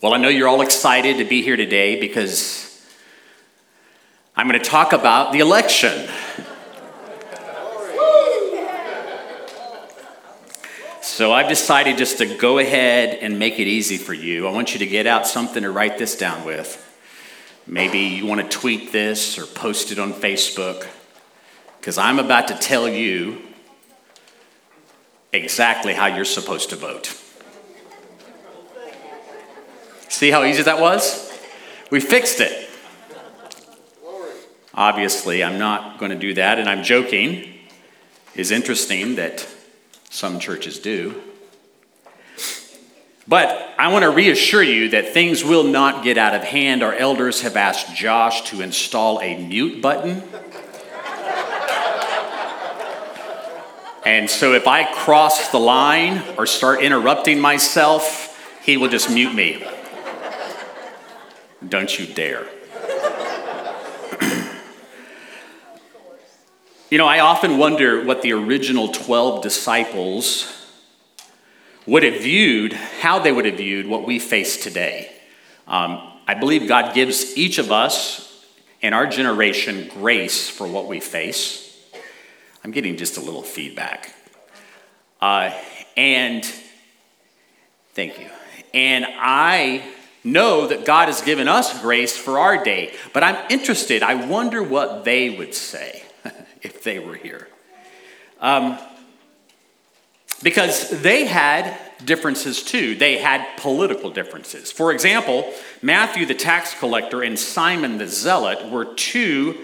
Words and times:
Well, 0.00 0.14
I 0.14 0.18
know 0.18 0.28
you're 0.28 0.46
all 0.46 0.60
excited 0.60 1.18
to 1.18 1.24
be 1.24 1.42
here 1.42 1.56
today 1.56 1.98
because 1.98 2.86
I'm 4.36 4.46
going 4.46 4.60
to 4.60 4.64
talk 4.64 4.92
about 4.92 5.32
the 5.32 5.40
election. 5.40 6.08
So 11.02 11.32
I've 11.32 11.48
decided 11.48 11.98
just 11.98 12.18
to 12.18 12.26
go 12.36 12.60
ahead 12.60 13.18
and 13.22 13.40
make 13.40 13.58
it 13.58 13.66
easy 13.66 13.96
for 13.96 14.14
you. 14.14 14.46
I 14.46 14.52
want 14.52 14.72
you 14.72 14.78
to 14.78 14.86
get 14.86 15.08
out 15.08 15.26
something 15.26 15.64
to 15.64 15.70
write 15.72 15.98
this 15.98 16.16
down 16.16 16.44
with. 16.44 16.84
Maybe 17.66 17.98
you 17.98 18.24
want 18.24 18.40
to 18.40 18.48
tweet 18.48 18.92
this 18.92 19.36
or 19.36 19.46
post 19.46 19.90
it 19.90 19.98
on 19.98 20.12
Facebook 20.12 20.86
because 21.80 21.98
I'm 21.98 22.20
about 22.20 22.46
to 22.48 22.54
tell 22.54 22.88
you 22.88 23.42
exactly 25.32 25.92
how 25.92 26.06
you're 26.06 26.24
supposed 26.24 26.70
to 26.70 26.76
vote. 26.76 27.20
See 30.08 30.30
how 30.30 30.44
easy 30.44 30.62
that 30.62 30.80
was? 30.80 31.32
We 31.90 32.00
fixed 32.00 32.40
it. 32.40 32.68
Obviously, 34.74 35.42
I'm 35.42 35.58
not 35.58 35.98
going 35.98 36.12
to 36.12 36.18
do 36.18 36.34
that, 36.34 36.58
and 36.58 36.68
I'm 36.68 36.84
joking. 36.84 37.54
It's 38.34 38.50
interesting 38.50 39.16
that 39.16 39.46
some 40.08 40.38
churches 40.38 40.78
do. 40.78 41.20
But 43.26 43.74
I 43.78 43.92
want 43.92 44.04
to 44.04 44.10
reassure 44.10 44.62
you 44.62 44.88
that 44.90 45.12
things 45.12 45.44
will 45.44 45.64
not 45.64 46.02
get 46.02 46.16
out 46.16 46.34
of 46.34 46.42
hand. 46.42 46.82
Our 46.82 46.94
elders 46.94 47.42
have 47.42 47.56
asked 47.56 47.94
Josh 47.94 48.48
to 48.50 48.62
install 48.62 49.20
a 49.20 49.36
mute 49.36 49.82
button. 49.82 50.22
and 54.06 54.30
so 54.30 54.54
if 54.54 54.66
I 54.66 54.90
cross 54.94 55.50
the 55.50 55.58
line 55.58 56.22
or 56.38 56.46
start 56.46 56.80
interrupting 56.80 57.38
myself, 57.38 58.34
he 58.64 58.78
will 58.78 58.88
just 58.88 59.10
mute 59.10 59.34
me. 59.34 59.62
Don't 61.66 61.98
you 61.98 62.06
dare. 62.06 62.46
you 66.90 66.98
know, 66.98 67.06
I 67.06 67.18
often 67.18 67.58
wonder 67.58 68.04
what 68.04 68.22
the 68.22 68.32
original 68.32 68.88
12 68.88 69.42
disciples 69.42 70.54
would 71.84 72.04
have 72.04 72.22
viewed, 72.22 72.74
how 72.74 73.18
they 73.18 73.32
would 73.32 73.44
have 73.44 73.56
viewed 73.56 73.86
what 73.86 74.06
we 74.06 74.20
face 74.20 74.62
today. 74.62 75.10
Um, 75.66 76.00
I 76.28 76.34
believe 76.34 76.68
God 76.68 76.94
gives 76.94 77.36
each 77.36 77.58
of 77.58 77.72
us 77.72 78.46
in 78.80 78.92
our 78.92 79.06
generation 79.06 79.88
grace 79.88 80.48
for 80.48 80.66
what 80.66 80.86
we 80.86 81.00
face. 81.00 81.64
I'm 82.62 82.70
getting 82.70 82.96
just 82.96 83.16
a 83.16 83.20
little 83.20 83.42
feedback. 83.42 84.14
Uh, 85.20 85.50
and 85.96 86.44
thank 87.94 88.20
you. 88.20 88.28
And 88.72 89.04
I 89.08 89.82
know 90.32 90.66
that 90.66 90.84
God 90.84 91.06
has 91.06 91.20
given 91.22 91.48
us 91.48 91.80
grace 91.80 92.16
for 92.16 92.38
our 92.38 92.62
day. 92.62 92.94
But 93.12 93.22
I'm 93.22 93.50
interested, 93.50 94.02
I 94.02 94.14
wonder 94.26 94.62
what 94.62 95.04
they 95.04 95.30
would 95.30 95.54
say 95.54 96.02
if 96.62 96.82
they 96.82 96.98
were 96.98 97.14
here. 97.14 97.48
Um, 98.40 98.78
because 100.42 100.90
they 101.02 101.26
had 101.26 101.76
differences 102.04 102.62
too. 102.62 102.94
They 102.94 103.18
had 103.18 103.44
political 103.56 104.10
differences. 104.10 104.70
For 104.70 104.92
example, 104.92 105.52
Matthew 105.82 106.26
the 106.26 106.34
tax 106.34 106.78
collector 106.78 107.22
and 107.22 107.38
Simon 107.38 107.98
the 107.98 108.06
zealot 108.06 108.70
were 108.70 108.84
two 108.94 109.58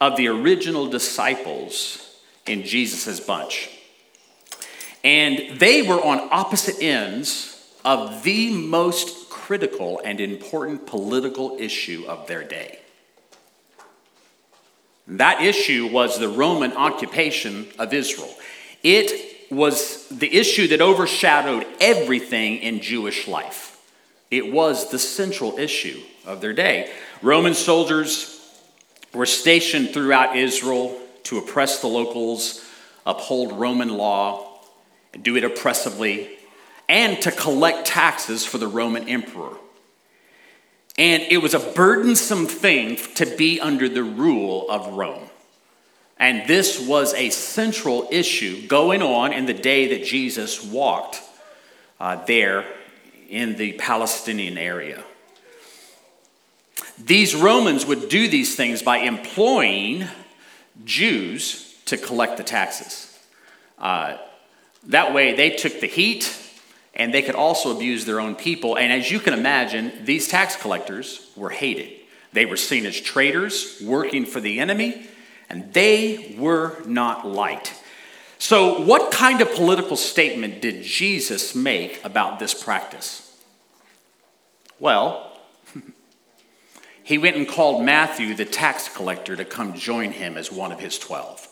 of 0.00 0.16
the 0.16 0.28
original 0.28 0.86
disciples 0.86 2.20
in 2.46 2.64
Jesus' 2.64 3.20
bunch. 3.20 3.70
And 5.02 5.58
they 5.58 5.82
were 5.82 6.02
on 6.02 6.28
opposite 6.30 6.82
ends 6.82 7.74
of 7.84 8.22
the 8.22 8.54
most 8.54 9.19
critical 9.50 10.00
and 10.04 10.20
important 10.20 10.86
political 10.86 11.56
issue 11.58 12.04
of 12.06 12.24
their 12.28 12.44
day. 12.44 12.78
That 15.08 15.42
issue 15.42 15.88
was 15.88 16.20
the 16.20 16.28
Roman 16.28 16.72
occupation 16.74 17.66
of 17.76 17.92
Israel. 17.92 18.32
It 18.84 19.50
was 19.50 20.06
the 20.08 20.32
issue 20.32 20.68
that 20.68 20.80
overshadowed 20.80 21.66
everything 21.80 22.58
in 22.58 22.80
Jewish 22.80 23.26
life. 23.26 23.76
It 24.30 24.52
was 24.52 24.92
the 24.92 25.00
central 25.00 25.58
issue 25.58 26.00
of 26.24 26.40
their 26.40 26.52
day. 26.52 26.92
Roman 27.20 27.54
soldiers 27.54 28.40
were 29.12 29.26
stationed 29.26 29.90
throughout 29.90 30.36
Israel 30.36 30.96
to 31.24 31.38
oppress 31.38 31.80
the 31.80 31.88
locals, 31.88 32.64
uphold 33.04 33.58
Roman 33.58 33.88
law, 33.88 34.60
do 35.20 35.36
it 35.36 35.42
oppressively, 35.42 36.38
and 36.90 37.22
to 37.22 37.30
collect 37.30 37.86
taxes 37.86 38.44
for 38.44 38.58
the 38.58 38.66
Roman 38.66 39.08
emperor. 39.08 39.56
And 40.98 41.22
it 41.30 41.38
was 41.38 41.54
a 41.54 41.60
burdensome 41.60 42.46
thing 42.48 42.96
to 43.14 43.26
be 43.36 43.60
under 43.60 43.88
the 43.88 44.02
rule 44.02 44.68
of 44.68 44.94
Rome. 44.94 45.30
And 46.18 46.48
this 46.48 46.80
was 46.84 47.14
a 47.14 47.30
central 47.30 48.08
issue 48.10 48.66
going 48.66 49.02
on 49.02 49.32
in 49.32 49.46
the 49.46 49.54
day 49.54 49.96
that 49.96 50.04
Jesus 50.04 50.64
walked 50.64 51.22
uh, 52.00 52.24
there 52.24 52.66
in 53.28 53.54
the 53.54 53.74
Palestinian 53.74 54.58
area. 54.58 55.04
These 56.98 57.36
Romans 57.36 57.86
would 57.86 58.08
do 58.08 58.26
these 58.26 58.56
things 58.56 58.82
by 58.82 58.98
employing 58.98 60.08
Jews 60.84 61.72
to 61.84 61.96
collect 61.96 62.36
the 62.36 62.42
taxes. 62.42 63.16
Uh, 63.78 64.16
that 64.88 65.14
way, 65.14 65.36
they 65.36 65.50
took 65.50 65.78
the 65.78 65.86
heat 65.86 66.36
and 66.94 67.14
they 67.14 67.22
could 67.22 67.34
also 67.34 67.74
abuse 67.74 68.04
their 68.04 68.20
own 68.20 68.34
people. 68.34 68.76
And 68.76 68.92
as 68.92 69.10
you 69.10 69.20
can 69.20 69.34
imagine, 69.34 70.04
these 70.04 70.28
tax 70.28 70.56
collectors 70.56 71.30
were 71.36 71.50
hated. 71.50 71.92
They 72.32 72.46
were 72.46 72.56
seen 72.56 72.86
as 72.86 73.00
traitors 73.00 73.80
working 73.84 74.24
for 74.24 74.40
the 74.40 74.60
enemy, 74.60 75.06
and 75.48 75.72
they 75.72 76.34
were 76.38 76.76
not 76.86 77.26
liked. 77.26 77.74
So, 78.38 78.80
what 78.80 79.12
kind 79.12 79.40
of 79.40 79.52
political 79.54 79.96
statement 79.96 80.62
did 80.62 80.82
Jesus 80.82 81.54
make 81.54 82.02
about 82.04 82.38
this 82.38 82.54
practice? 82.54 83.26
Well, 84.78 85.38
he 87.02 87.18
went 87.18 87.36
and 87.36 87.46
called 87.46 87.84
Matthew, 87.84 88.34
the 88.34 88.46
tax 88.46 88.88
collector, 88.88 89.36
to 89.36 89.44
come 89.44 89.74
join 89.74 90.12
him 90.12 90.38
as 90.38 90.50
one 90.50 90.72
of 90.72 90.80
his 90.80 90.98
twelve. 90.98 91.49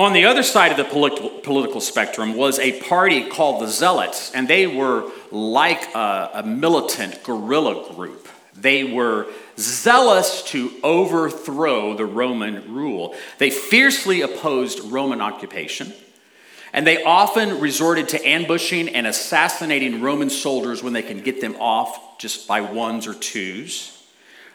On 0.00 0.12
the 0.12 0.26
other 0.26 0.44
side 0.44 0.70
of 0.70 0.76
the 0.76 0.84
political, 0.84 1.28
political 1.28 1.80
spectrum 1.80 2.36
was 2.36 2.60
a 2.60 2.80
party 2.82 3.28
called 3.28 3.60
the 3.60 3.66
Zealots, 3.66 4.30
and 4.30 4.46
they 4.46 4.68
were 4.68 5.10
like 5.32 5.92
a, 5.92 6.30
a 6.34 6.42
militant 6.44 7.24
guerrilla 7.24 7.92
group. 7.92 8.28
They 8.54 8.84
were 8.84 9.26
zealous 9.58 10.44
to 10.44 10.70
overthrow 10.84 11.94
the 11.94 12.04
Roman 12.06 12.72
rule. 12.72 13.16
They 13.38 13.50
fiercely 13.50 14.20
opposed 14.20 14.78
Roman 14.84 15.20
occupation, 15.20 15.92
and 16.72 16.86
they 16.86 17.02
often 17.02 17.58
resorted 17.58 18.08
to 18.10 18.24
ambushing 18.24 18.90
and 18.90 19.04
assassinating 19.04 20.00
Roman 20.00 20.30
soldiers 20.30 20.80
when 20.80 20.92
they 20.92 21.02
can 21.02 21.22
get 21.22 21.40
them 21.40 21.56
off 21.58 22.18
just 22.18 22.46
by 22.46 22.60
ones 22.60 23.08
or 23.08 23.14
twos. 23.14 24.00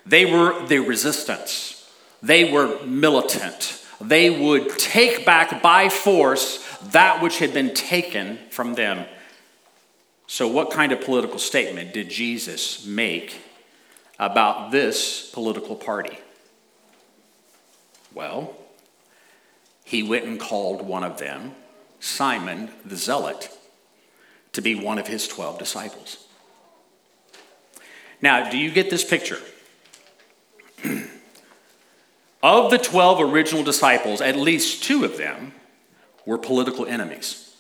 They 0.06 0.24
were 0.24 0.66
the 0.68 0.80
resistance, 0.80 1.86
they 2.22 2.50
were 2.50 2.82
militant 2.86 3.83
they 4.04 4.30
would 4.30 4.70
take 4.78 5.26
back 5.26 5.62
by 5.62 5.90
force 5.90 6.66
that 6.92 7.22
which 7.22 7.40
had 7.40 7.54
been 7.54 7.74
taken 7.74 8.38
from 8.50 8.76
them. 8.76 9.06
So, 10.28 10.48
what 10.48 10.72
kind 10.72 10.92
of 10.92 11.02
political 11.02 11.40
statement 11.40 11.94
did 11.94 12.10
Jesus 12.10 12.86
make 12.86 13.40
about 14.20 14.72
this 14.72 15.30
political 15.32 15.76
party? 15.76 16.18
Well, 18.14 18.56
he 19.84 20.04
went 20.04 20.26
and 20.26 20.40
called 20.40 20.82
one 20.82 21.04
of 21.04 21.18
them, 21.18 21.54
Simon 22.00 22.72
the 22.86 22.96
Zealot, 22.96 23.50
to 24.54 24.62
be 24.62 24.76
one 24.76 25.00
of 25.00 25.08
his 25.08 25.28
12 25.28 25.60
disciples. 25.60 26.26
Now, 28.22 28.50
do 28.50 28.58
you 28.58 28.72
get 28.72 28.90
this 28.90 29.04
picture? 29.04 29.40
Of 32.44 32.72
the 32.72 32.78
12 32.78 33.22
original 33.22 33.64
disciples, 33.64 34.20
at 34.20 34.36
least 34.36 34.84
two 34.84 35.06
of 35.06 35.18
them 35.18 35.54
were 36.26 36.38
political 36.38 36.86
enemies. 36.86 37.56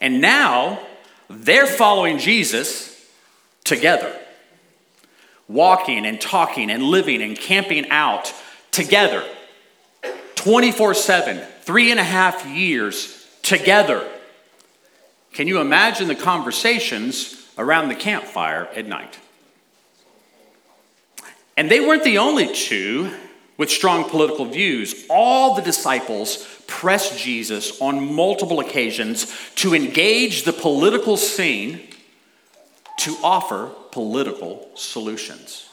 And 0.00 0.20
now 0.20 0.80
they're 1.28 1.66
following 1.66 2.18
Jesus 2.18 3.04
together, 3.64 4.16
walking 5.48 6.06
and 6.06 6.20
talking 6.20 6.70
and 6.70 6.84
living 6.84 7.22
and 7.22 7.36
camping 7.36 7.90
out 7.90 8.32
together 8.70 9.24
24 10.36 10.94
7, 10.94 11.44
three 11.62 11.90
and 11.90 11.98
a 11.98 12.04
half 12.04 12.46
years 12.46 13.28
together. 13.42 14.08
Can 15.32 15.48
you 15.48 15.60
imagine 15.60 16.06
the 16.06 16.14
conversations 16.14 17.46
around 17.58 17.88
the 17.88 17.94
campfire 17.94 18.68
at 18.74 18.86
night? 18.86 19.18
And 21.56 21.70
they 21.70 21.80
weren't 21.80 22.04
the 22.04 22.18
only 22.18 22.52
two 22.52 23.10
with 23.56 23.70
strong 23.70 24.08
political 24.08 24.46
views, 24.46 25.04
all 25.10 25.54
the 25.54 25.60
disciples 25.60 26.46
pressed 26.66 27.18
Jesus 27.18 27.78
on 27.78 28.14
multiple 28.14 28.60
occasions 28.60 29.36
to 29.56 29.74
engage 29.74 30.44
the 30.44 30.52
political 30.52 31.18
scene 31.18 31.80
to 33.00 33.14
offer 33.22 33.70
political 33.92 34.70
solutions. 34.74 35.68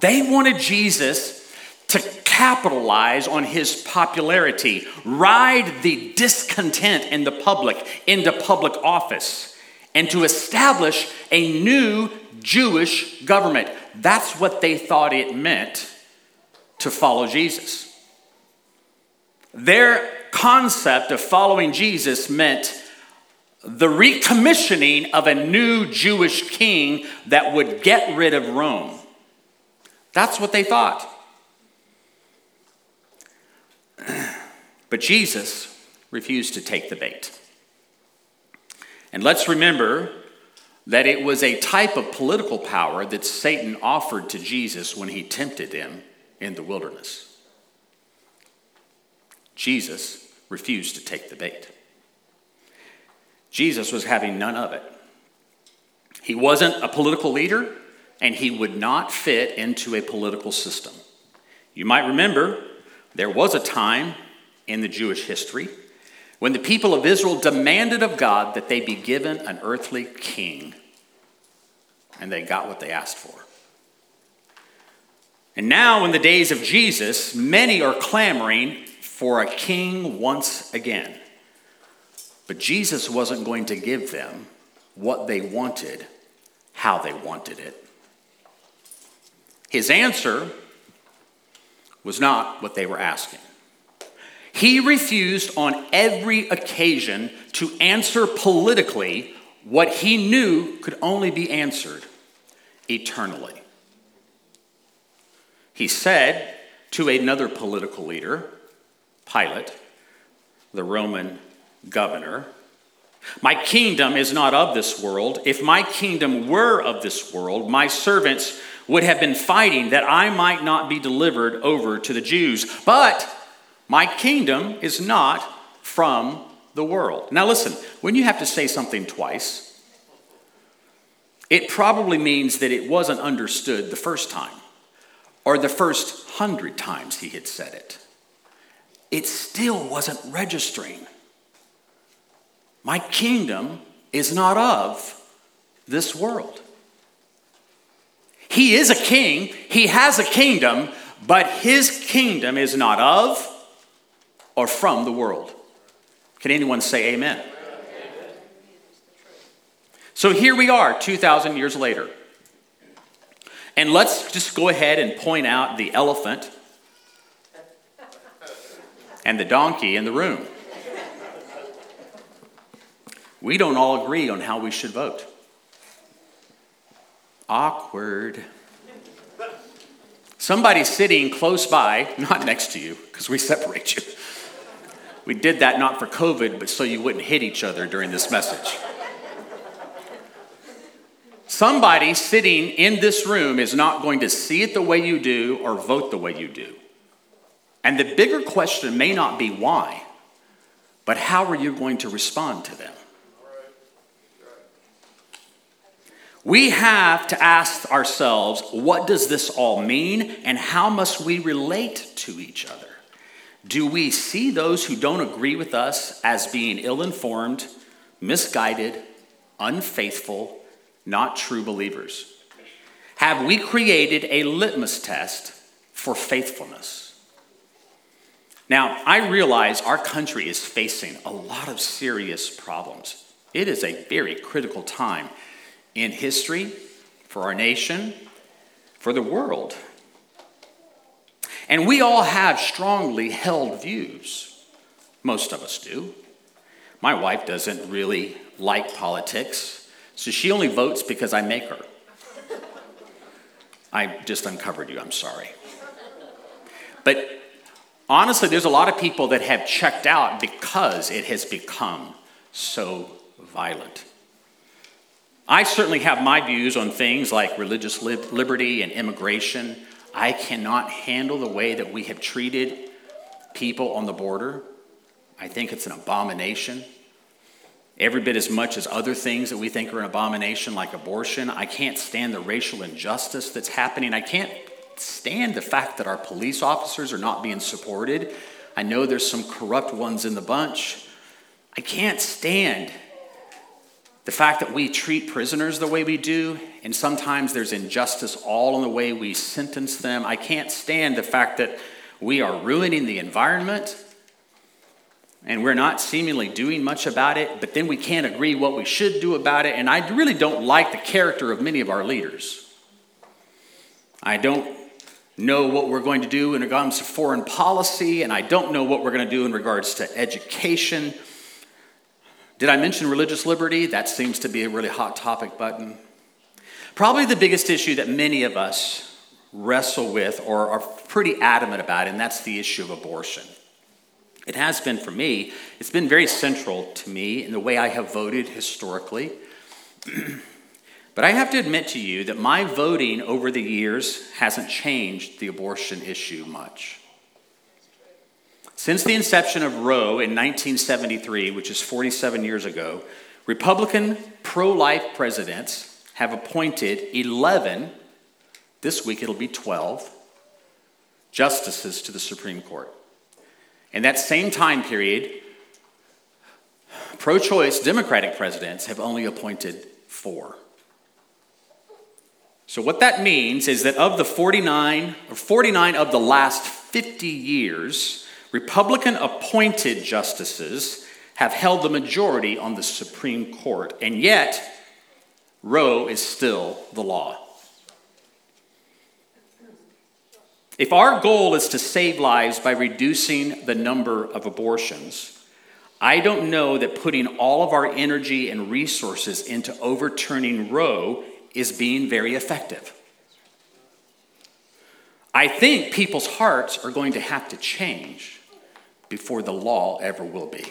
They 0.00 0.28
wanted 0.28 0.58
Jesus 0.58 1.52
to 1.88 2.00
capitalize 2.24 3.28
on 3.28 3.44
his 3.44 3.82
popularity, 3.82 4.86
ride 5.04 5.82
the 5.82 6.12
discontent 6.14 7.04
in 7.12 7.24
the 7.24 7.32
public 7.32 8.02
into 8.06 8.32
public 8.32 8.72
office, 8.82 9.55
and 9.96 10.10
to 10.10 10.24
establish 10.24 11.10
a 11.30 11.62
new 11.62 12.10
Jewish 12.42 13.24
government. 13.24 13.70
That's 13.94 14.38
what 14.38 14.60
they 14.60 14.76
thought 14.76 15.14
it 15.14 15.34
meant 15.34 15.90
to 16.80 16.90
follow 16.90 17.26
Jesus. 17.26 17.90
Their 19.54 20.06
concept 20.32 21.12
of 21.12 21.20
following 21.20 21.72
Jesus 21.72 22.28
meant 22.28 22.78
the 23.64 23.86
recommissioning 23.86 25.12
of 25.12 25.26
a 25.26 25.34
new 25.34 25.90
Jewish 25.90 26.50
king 26.50 27.06
that 27.28 27.54
would 27.54 27.82
get 27.82 28.18
rid 28.18 28.34
of 28.34 28.50
Rome. 28.50 28.98
That's 30.12 30.38
what 30.38 30.52
they 30.52 30.62
thought. 30.62 31.08
But 34.88 35.00
Jesus 35.00 35.76
refused 36.12 36.54
to 36.54 36.60
take 36.60 36.90
the 36.90 36.94
bait. 36.94 37.36
And 39.16 39.24
let's 39.24 39.48
remember 39.48 40.10
that 40.86 41.06
it 41.06 41.24
was 41.24 41.42
a 41.42 41.58
type 41.58 41.96
of 41.96 42.12
political 42.12 42.58
power 42.58 43.06
that 43.06 43.24
Satan 43.24 43.78
offered 43.80 44.28
to 44.28 44.38
Jesus 44.38 44.94
when 44.94 45.08
he 45.08 45.22
tempted 45.22 45.72
him 45.72 46.02
in 46.38 46.54
the 46.54 46.62
wilderness. 46.62 47.34
Jesus 49.54 50.22
refused 50.50 50.96
to 50.96 51.02
take 51.02 51.30
the 51.30 51.34
bait. 51.34 51.70
Jesus 53.50 53.90
was 53.90 54.04
having 54.04 54.38
none 54.38 54.54
of 54.54 54.74
it. 54.74 54.82
He 56.22 56.34
wasn't 56.34 56.84
a 56.84 56.88
political 56.88 57.32
leader, 57.32 57.74
and 58.20 58.34
he 58.34 58.50
would 58.50 58.76
not 58.76 59.10
fit 59.10 59.56
into 59.56 59.94
a 59.94 60.02
political 60.02 60.52
system. 60.52 60.92
You 61.72 61.86
might 61.86 62.06
remember 62.06 62.62
there 63.14 63.30
was 63.30 63.54
a 63.54 63.60
time 63.60 64.14
in 64.66 64.82
the 64.82 64.88
Jewish 64.88 65.24
history 65.24 65.70
when 66.38 66.52
the 66.52 66.58
people 66.58 66.94
of 66.94 67.06
Israel 67.06 67.38
demanded 67.38 68.02
of 68.02 68.16
God 68.16 68.54
that 68.54 68.68
they 68.68 68.80
be 68.80 68.94
given 68.94 69.38
an 69.38 69.58
earthly 69.62 70.04
king, 70.04 70.74
and 72.20 72.30
they 72.30 72.42
got 72.42 72.68
what 72.68 72.80
they 72.80 72.90
asked 72.90 73.16
for. 73.16 73.46
And 75.56 75.68
now, 75.68 76.04
in 76.04 76.10
the 76.10 76.18
days 76.18 76.50
of 76.50 76.62
Jesus, 76.62 77.34
many 77.34 77.80
are 77.80 77.94
clamoring 77.94 78.84
for 79.00 79.40
a 79.40 79.46
king 79.46 80.20
once 80.20 80.72
again. 80.74 81.18
But 82.46 82.58
Jesus 82.58 83.08
wasn't 83.08 83.44
going 83.44 83.64
to 83.66 83.76
give 83.76 84.12
them 84.12 84.46
what 84.94 85.26
they 85.26 85.40
wanted, 85.40 86.06
how 86.74 86.98
they 86.98 87.14
wanted 87.14 87.58
it. 87.58 87.86
His 89.70 89.90
answer 89.90 90.50
was 92.04 92.20
not 92.20 92.62
what 92.62 92.74
they 92.74 92.86
were 92.86 93.00
asking. 93.00 93.40
He 94.56 94.80
refused 94.80 95.50
on 95.58 95.84
every 95.92 96.48
occasion 96.48 97.30
to 97.52 97.70
answer 97.78 98.26
politically 98.26 99.34
what 99.64 99.92
he 99.92 100.30
knew 100.30 100.78
could 100.78 100.96
only 101.02 101.30
be 101.30 101.50
answered 101.50 102.04
eternally. 102.88 103.52
He 105.74 105.86
said 105.86 106.54
to 106.92 107.10
another 107.10 107.50
political 107.50 108.06
leader, 108.06 108.48
Pilate, 109.30 109.76
the 110.72 110.84
Roman 110.84 111.38
governor, 111.90 112.46
My 113.42 113.54
kingdom 113.54 114.14
is 114.14 114.32
not 114.32 114.54
of 114.54 114.74
this 114.74 115.02
world. 115.02 115.40
If 115.44 115.62
my 115.62 115.82
kingdom 115.82 116.48
were 116.48 116.80
of 116.80 117.02
this 117.02 117.30
world, 117.34 117.70
my 117.70 117.88
servants 117.88 118.58
would 118.88 119.02
have 119.02 119.20
been 119.20 119.34
fighting 119.34 119.90
that 119.90 120.08
I 120.08 120.30
might 120.30 120.64
not 120.64 120.88
be 120.88 120.98
delivered 120.98 121.56
over 121.56 121.98
to 121.98 122.12
the 122.14 122.22
Jews. 122.22 122.64
But 122.86 123.30
my 123.88 124.06
kingdom 124.06 124.76
is 124.82 125.00
not 125.00 125.42
from 125.82 126.40
the 126.74 126.84
world. 126.84 127.32
Now, 127.32 127.46
listen, 127.46 127.72
when 128.00 128.14
you 128.14 128.24
have 128.24 128.38
to 128.40 128.46
say 128.46 128.66
something 128.66 129.06
twice, 129.06 129.80
it 131.48 131.68
probably 131.68 132.18
means 132.18 132.58
that 132.58 132.72
it 132.72 132.90
wasn't 132.90 133.20
understood 133.20 133.90
the 133.90 133.96
first 133.96 134.30
time 134.30 134.54
or 135.44 135.56
the 135.58 135.68
first 135.68 136.28
hundred 136.30 136.76
times 136.76 137.20
he 137.20 137.28
had 137.28 137.46
said 137.46 137.72
it. 137.72 137.98
It 139.10 139.26
still 139.26 139.88
wasn't 139.88 140.18
registering. 140.32 141.06
My 142.82 142.98
kingdom 142.98 143.80
is 144.12 144.34
not 144.34 144.56
of 144.56 145.22
this 145.86 146.14
world. 146.14 146.60
He 148.48 148.74
is 148.74 148.90
a 148.90 148.94
king, 148.94 149.46
he 149.68 149.86
has 149.86 150.18
a 150.18 150.24
kingdom, 150.24 150.88
but 151.26 151.46
his 151.46 152.04
kingdom 152.08 152.58
is 152.58 152.76
not 152.76 152.98
of 152.98 153.55
or 154.56 154.66
from 154.66 155.04
the 155.04 155.12
world. 155.12 155.52
Can 156.40 156.50
anyone 156.50 156.80
say 156.80 157.14
amen? 157.14 157.40
So 160.14 160.32
here 160.32 160.56
we 160.56 160.70
are, 160.70 160.98
2,000 160.98 161.56
years 161.56 161.76
later. 161.76 162.08
And 163.76 163.92
let's 163.92 164.32
just 164.32 164.56
go 164.56 164.70
ahead 164.70 164.98
and 164.98 165.14
point 165.20 165.46
out 165.46 165.76
the 165.76 165.92
elephant 165.92 166.50
and 169.26 169.38
the 169.38 169.44
donkey 169.44 169.96
in 169.96 170.06
the 170.06 170.12
room. 170.12 170.46
We 173.42 173.58
don't 173.58 173.76
all 173.76 174.04
agree 174.04 174.30
on 174.30 174.40
how 174.40 174.58
we 174.58 174.70
should 174.70 174.92
vote. 174.92 175.24
Awkward. 177.48 178.42
Somebody 180.38 180.84
sitting 180.84 181.30
close 181.30 181.66
by, 181.66 182.14
not 182.18 182.46
next 182.46 182.72
to 182.72 182.78
you, 182.78 182.94
because 182.94 183.28
we 183.28 183.36
separate 183.36 183.96
you. 183.96 184.02
We 185.26 185.34
did 185.34 185.58
that 185.58 185.78
not 185.78 185.98
for 185.98 186.06
COVID, 186.06 186.60
but 186.60 186.70
so 186.70 186.84
you 186.84 187.02
wouldn't 187.02 187.24
hit 187.24 187.42
each 187.42 187.64
other 187.64 187.86
during 187.86 188.12
this 188.12 188.30
message. 188.30 188.78
Somebody 191.48 192.14
sitting 192.14 192.70
in 192.70 193.00
this 193.00 193.26
room 193.26 193.58
is 193.58 193.74
not 193.74 194.02
going 194.02 194.20
to 194.20 194.30
see 194.30 194.62
it 194.62 194.72
the 194.72 194.82
way 194.82 195.04
you 195.04 195.18
do 195.18 195.58
or 195.62 195.74
vote 195.74 196.10
the 196.10 196.18
way 196.18 196.38
you 196.38 196.48
do. 196.48 196.74
And 197.82 197.98
the 197.98 198.14
bigger 198.14 198.40
question 198.40 198.96
may 198.96 199.12
not 199.12 199.38
be 199.38 199.50
why, 199.50 200.02
but 201.04 201.16
how 201.16 201.44
are 201.46 201.54
you 201.54 201.74
going 201.74 201.98
to 201.98 202.08
respond 202.08 202.64
to 202.66 202.76
them? 202.76 202.92
We 206.44 206.70
have 206.70 207.26
to 207.28 207.42
ask 207.42 207.90
ourselves 207.90 208.62
what 208.70 209.08
does 209.08 209.26
this 209.26 209.50
all 209.50 209.82
mean 209.82 210.22
and 210.44 210.56
how 210.56 210.88
must 210.88 211.20
we 211.20 211.40
relate 211.40 212.12
to 212.16 212.40
each 212.40 212.66
other? 212.66 212.95
Do 213.66 213.86
we 213.86 214.10
see 214.10 214.50
those 214.50 214.86
who 214.86 214.96
don't 214.96 215.20
agree 215.20 215.56
with 215.56 215.74
us 215.74 216.20
as 216.22 216.46
being 216.46 216.78
ill 216.78 217.02
informed, 217.02 217.66
misguided, 218.20 219.02
unfaithful, 219.58 220.60
not 221.04 221.36
true 221.36 221.62
believers? 221.62 222.32
Have 223.16 223.44
we 223.46 223.58
created 223.58 224.26
a 224.30 224.44
litmus 224.44 225.00
test 225.00 225.52
for 225.92 226.14
faithfulness? 226.14 227.18
Now, 228.68 229.00
I 229.06 229.28
realize 229.28 229.80
our 229.80 229.98
country 229.98 230.48
is 230.48 230.64
facing 230.64 231.16
a 231.24 231.32
lot 231.32 231.68
of 231.68 231.80
serious 231.80 232.54
problems. 232.54 233.24
It 233.54 233.68
is 233.68 233.82
a 233.82 234.04
very 234.08 234.34
critical 234.34 234.82
time 234.82 235.30
in 235.94 236.10
history, 236.10 236.72
for 237.28 237.42
our 237.44 237.54
nation, 237.54 238.12
for 238.98 239.12
the 239.12 239.22
world. 239.22 239.76
And 241.68 241.86
we 241.86 242.00
all 242.00 242.22
have 242.22 242.60
strongly 242.60 243.30
held 243.30 243.82
views. 243.82 244.64
Most 245.22 245.52
of 245.52 245.62
us 245.62 245.78
do. 245.78 246.14
My 247.00 247.14
wife 247.14 247.46
doesn't 247.46 247.90
really 247.90 248.36
like 248.58 248.94
politics, 248.94 249.88
so 250.14 250.30
she 250.30 250.50
only 250.50 250.68
votes 250.68 251.02
because 251.02 251.32
I 251.32 251.42
make 251.42 251.64
her. 251.64 251.84
I 253.92 254.18
just 254.24 254.46
uncovered 254.46 254.88
you, 254.90 255.00
I'm 255.00 255.12
sorry. 255.12 255.48
But 257.04 257.28
honestly, 258.08 258.48
there's 258.48 258.64
a 258.64 258.70
lot 258.70 258.88
of 258.88 258.98
people 258.98 259.28
that 259.28 259.42
have 259.42 259.66
checked 259.66 260.06
out 260.06 260.40
because 260.40 261.10
it 261.10 261.24
has 261.26 261.44
become 261.44 262.14
so 262.52 263.10
violent. 263.40 264.04
I 265.48 265.62
certainly 265.62 266.00
have 266.00 266.22
my 266.22 266.44
views 266.44 266.76
on 266.76 266.90
things 266.90 267.30
like 267.30 267.56
religious 267.58 268.02
liberty 268.02 268.82
and 268.82 268.90
immigration. 268.90 269.76
I 270.14 270.32
cannot 270.32 270.90
handle 270.90 271.38
the 271.38 271.48
way 271.48 271.74
that 271.74 271.92
we 271.92 272.04
have 272.04 272.20
treated 272.20 272.90
people 273.54 273.94
on 273.94 274.06
the 274.06 274.12
border. 274.12 274.62
I 275.38 275.48
think 275.48 275.72
it's 275.72 275.86
an 275.86 275.92
abomination. 275.92 276.84
Every 277.98 278.20
bit 278.20 278.36
as 278.36 278.50
much 278.50 278.76
as 278.76 278.86
other 278.90 279.14
things 279.14 279.50
that 279.50 279.56
we 279.56 279.68
think 279.68 279.92
are 279.92 280.00
an 280.00 280.04
abomination, 280.04 280.74
like 280.74 280.92
abortion. 280.92 281.48
I 281.48 281.64
can't 281.64 281.98
stand 281.98 282.34
the 282.34 282.40
racial 282.40 282.82
injustice 282.82 283.50
that's 283.50 283.68
happening. 283.68 284.12
I 284.12 284.20
can't 284.20 284.52
stand 284.96 285.54
the 285.54 285.62
fact 285.62 285.98
that 285.98 286.06
our 286.06 286.18
police 286.18 286.62
officers 286.62 287.12
are 287.12 287.18
not 287.18 287.42
being 287.42 287.60
supported. 287.60 288.34
I 288.76 288.82
know 288.82 289.06
there's 289.06 289.30
some 289.30 289.44
corrupt 289.44 289.94
ones 289.94 290.24
in 290.24 290.34
the 290.34 290.42
bunch. 290.42 291.06
I 291.76 291.80
can't 291.80 292.20
stand 292.20 292.92
the 294.26 294.32
fact 294.32 294.60
that 294.60 294.74
we 294.74 294.90
treat 294.90 295.28
prisoners 295.28 295.78
the 295.78 295.86
way 295.86 296.04
we 296.04 296.18
do, 296.18 296.60
and 296.82 296.94
sometimes 296.94 297.54
there's 297.54 297.72
injustice 297.72 298.36
all 298.36 298.76
in 298.76 298.82
the 298.82 298.88
way 298.88 299.12
we 299.12 299.32
sentence 299.32 299.96
them. 299.96 300.26
I 300.26 300.36
can't 300.36 300.70
stand 300.70 301.16
the 301.16 301.22
fact 301.22 301.56
that 301.58 301.78
we 302.20 302.42
are 302.42 302.60
ruining 302.60 303.06
the 303.06 303.18
environment 303.18 303.96
and 305.48 305.62
we're 305.62 305.74
not 305.74 306.00
seemingly 306.00 306.48
doing 306.48 306.82
much 306.82 307.06
about 307.06 307.38
it, 307.38 307.60
but 307.60 307.72
then 307.72 307.86
we 307.86 307.96
can't 307.96 308.26
agree 308.26 308.56
what 308.56 308.76
we 308.76 308.84
should 308.84 309.20
do 309.20 309.36
about 309.36 309.64
it. 309.64 309.76
And 309.76 309.88
I 309.88 310.08
really 310.08 310.34
don't 310.34 310.66
like 310.66 310.90
the 310.90 310.98
character 310.98 311.52
of 311.52 311.60
many 311.62 311.78
of 311.78 311.88
our 311.88 312.02
leaders. 312.02 312.68
I 314.20 314.38
don't 314.38 314.76
know 315.36 315.68
what 315.68 315.88
we're 315.88 316.00
going 316.00 316.22
to 316.22 316.28
do 316.28 316.56
in 316.56 316.62
regards 316.62 316.98
to 316.98 317.04
foreign 317.04 317.44
policy, 317.44 318.24
and 318.24 318.32
I 318.32 318.40
don't 318.40 318.72
know 318.72 318.82
what 318.82 319.04
we're 319.04 319.12
going 319.12 319.24
to 319.24 319.30
do 319.30 319.46
in 319.46 319.52
regards 319.52 319.94
to 319.94 320.18
education. 320.18 321.14
Did 322.58 322.70
I 322.70 322.76
mention 322.76 323.10
religious 323.10 323.44
liberty? 323.44 323.86
That 323.86 324.08
seems 324.08 324.38
to 324.40 324.48
be 324.48 324.64
a 324.64 324.68
really 324.68 324.88
hot 324.88 325.16
topic 325.16 325.58
button. 325.58 325.98
Probably 326.94 327.26
the 327.26 327.36
biggest 327.36 327.68
issue 327.68 327.96
that 327.96 328.08
many 328.08 328.44
of 328.44 328.56
us 328.56 329.14
wrestle 329.52 330.12
with 330.12 330.40
or 330.46 330.70
are 330.70 330.80
pretty 330.80 331.40
adamant 331.42 331.82
about, 331.82 332.08
and 332.08 332.18
that's 332.18 332.42
the 332.42 332.58
issue 332.58 332.82
of 332.82 332.90
abortion. 332.90 333.42
It 334.46 334.54
has 334.54 334.80
been 334.80 334.96
for 334.96 335.10
me, 335.10 335.52
it's 335.80 335.90
been 335.90 336.08
very 336.08 336.26
central 336.26 336.92
to 336.92 337.10
me 337.10 337.44
in 337.44 337.52
the 337.52 337.60
way 337.60 337.76
I 337.76 337.88
have 337.88 338.12
voted 338.12 338.48
historically. 338.48 339.32
but 341.14 341.24
I 341.24 341.32
have 341.32 341.50
to 341.50 341.58
admit 341.58 341.88
to 341.88 342.00
you 342.00 342.24
that 342.24 342.38
my 342.38 342.64
voting 342.64 343.20
over 343.20 343.50
the 343.50 343.62
years 343.62 344.30
hasn't 344.32 344.70
changed 344.70 345.40
the 345.40 345.48
abortion 345.48 346.00
issue 346.02 346.44
much. 346.46 347.00
Since 348.76 349.04
the 349.04 349.14
inception 349.14 349.62
of 349.62 349.74
Roe 349.78 350.20
in 350.20 350.34
1973, 350.34 351.50
which 351.50 351.70
is 351.70 351.80
47 351.80 352.44
years 352.44 352.66
ago, 352.66 353.02
Republican 353.46 354.18
pro 354.42 354.70
life 354.70 355.02
presidents 355.14 356.04
have 356.14 356.32
appointed 356.32 357.08
11, 357.16 357.90
this 358.82 359.04
week 359.04 359.22
it'll 359.22 359.34
be 359.34 359.48
12, 359.48 360.08
justices 361.32 362.02
to 362.02 362.12
the 362.12 362.20
Supreme 362.20 362.60
Court. 362.60 362.94
In 363.92 364.02
that 364.02 364.18
same 364.18 364.50
time 364.50 364.82
period, 364.82 365.30
pro 367.18 367.38
choice 367.38 367.80
Democratic 367.80 368.36
presidents 368.36 368.86
have 368.86 369.00
only 369.00 369.24
appointed 369.24 369.86
four. 370.06 370.56
So, 372.66 372.82
what 372.82 373.00
that 373.00 373.22
means 373.22 373.68
is 373.68 373.84
that 373.84 373.96
of 373.96 374.18
the 374.18 374.24
49, 374.24 375.14
or 375.30 375.34
49 375.34 375.94
of 375.94 376.10
the 376.10 376.20
last 376.20 376.66
50 376.66 377.26
years, 377.26 378.25
Republican 378.56 379.16
appointed 379.16 380.02
justices 380.02 381.04
have 381.34 381.52
held 381.52 381.82
the 381.82 381.90
majority 381.90 382.56
on 382.58 382.74
the 382.74 382.82
Supreme 382.82 383.52
Court, 383.54 383.92
and 384.00 384.18
yet 384.18 384.62
Roe 385.62 386.08
is 386.08 386.26
still 386.26 386.78
the 386.94 387.02
law. 387.02 387.38
If 390.78 390.90
our 390.90 391.20
goal 391.20 391.54
is 391.54 391.68
to 391.68 391.78
save 391.78 392.18
lives 392.18 392.58
by 392.58 392.70
reducing 392.70 393.66
the 393.66 393.74
number 393.74 394.24
of 394.24 394.46
abortions, 394.46 395.38
I 396.00 396.20
don't 396.20 396.50
know 396.50 396.78
that 396.78 397.02
putting 397.02 397.26
all 397.36 397.62
of 397.62 397.74
our 397.74 397.84
energy 397.84 398.48
and 398.48 398.70
resources 398.70 399.46
into 399.46 399.78
overturning 399.80 400.70
Roe 400.70 401.24
is 401.54 401.72
being 401.72 402.08
very 402.08 402.34
effective. 402.34 402.94
I 405.34 405.46
think 405.46 405.92
people's 405.92 406.26
hearts 406.26 406.82
are 406.82 406.90
going 406.90 407.12
to 407.12 407.20
have 407.20 407.50
to 407.50 407.58
change 407.58 408.35
before 409.08 409.42
the 409.42 409.52
law 409.52 409.98
ever 409.98 410.24
will 410.24 410.46
be. 410.46 410.64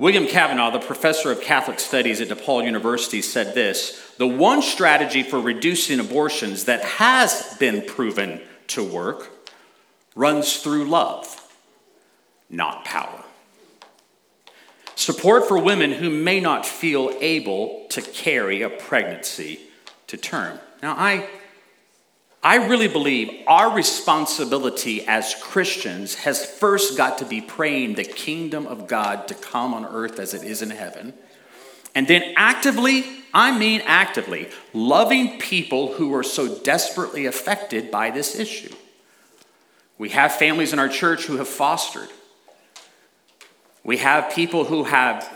William 0.00 0.26
Cavanaugh, 0.26 0.70
the 0.70 0.78
professor 0.78 1.30
of 1.30 1.42
Catholic 1.42 1.78
Studies 1.78 2.22
at 2.22 2.28
DePaul 2.28 2.64
University, 2.64 3.20
said 3.20 3.54
this 3.54 4.00
The 4.16 4.26
one 4.26 4.62
strategy 4.62 5.22
for 5.22 5.38
reducing 5.38 6.00
abortions 6.00 6.64
that 6.64 6.82
has 6.82 7.54
been 7.58 7.82
proven 7.82 8.40
to 8.68 8.82
work 8.82 9.30
runs 10.14 10.56
through 10.62 10.86
love, 10.86 11.54
not 12.48 12.84
power. 12.86 13.24
Support 14.94 15.48
for 15.48 15.58
women 15.58 15.92
who 15.92 16.08
may 16.08 16.40
not 16.40 16.64
feel 16.64 17.14
able 17.20 17.86
to 17.90 18.00
carry 18.00 18.62
a 18.62 18.70
pregnancy 18.70 19.60
to 20.06 20.16
term. 20.16 20.58
Now, 20.82 20.94
I 20.96 21.28
I 22.42 22.56
really 22.56 22.88
believe 22.88 23.44
our 23.46 23.70
responsibility 23.74 25.06
as 25.06 25.34
Christians 25.42 26.14
has 26.16 26.44
first 26.44 26.96
got 26.96 27.18
to 27.18 27.26
be 27.26 27.42
praying 27.42 27.94
the 27.94 28.04
kingdom 28.04 28.66
of 28.66 28.86
God 28.86 29.28
to 29.28 29.34
come 29.34 29.74
on 29.74 29.84
earth 29.84 30.18
as 30.18 30.32
it 30.32 30.42
is 30.42 30.62
in 30.62 30.70
heaven. 30.70 31.12
And 31.94 32.08
then 32.08 32.32
actively, 32.36 33.04
I 33.34 33.56
mean 33.56 33.82
actively, 33.84 34.48
loving 34.72 35.38
people 35.38 35.94
who 35.94 36.14
are 36.14 36.22
so 36.22 36.56
desperately 36.60 37.26
affected 37.26 37.90
by 37.90 38.10
this 38.10 38.38
issue. 38.38 38.74
We 39.98 40.08
have 40.10 40.32
families 40.32 40.72
in 40.72 40.78
our 40.78 40.88
church 40.88 41.26
who 41.26 41.36
have 41.36 41.48
fostered. 41.48 42.08
We 43.84 43.98
have 43.98 44.32
people 44.32 44.64
who 44.64 44.84
have 44.84 45.30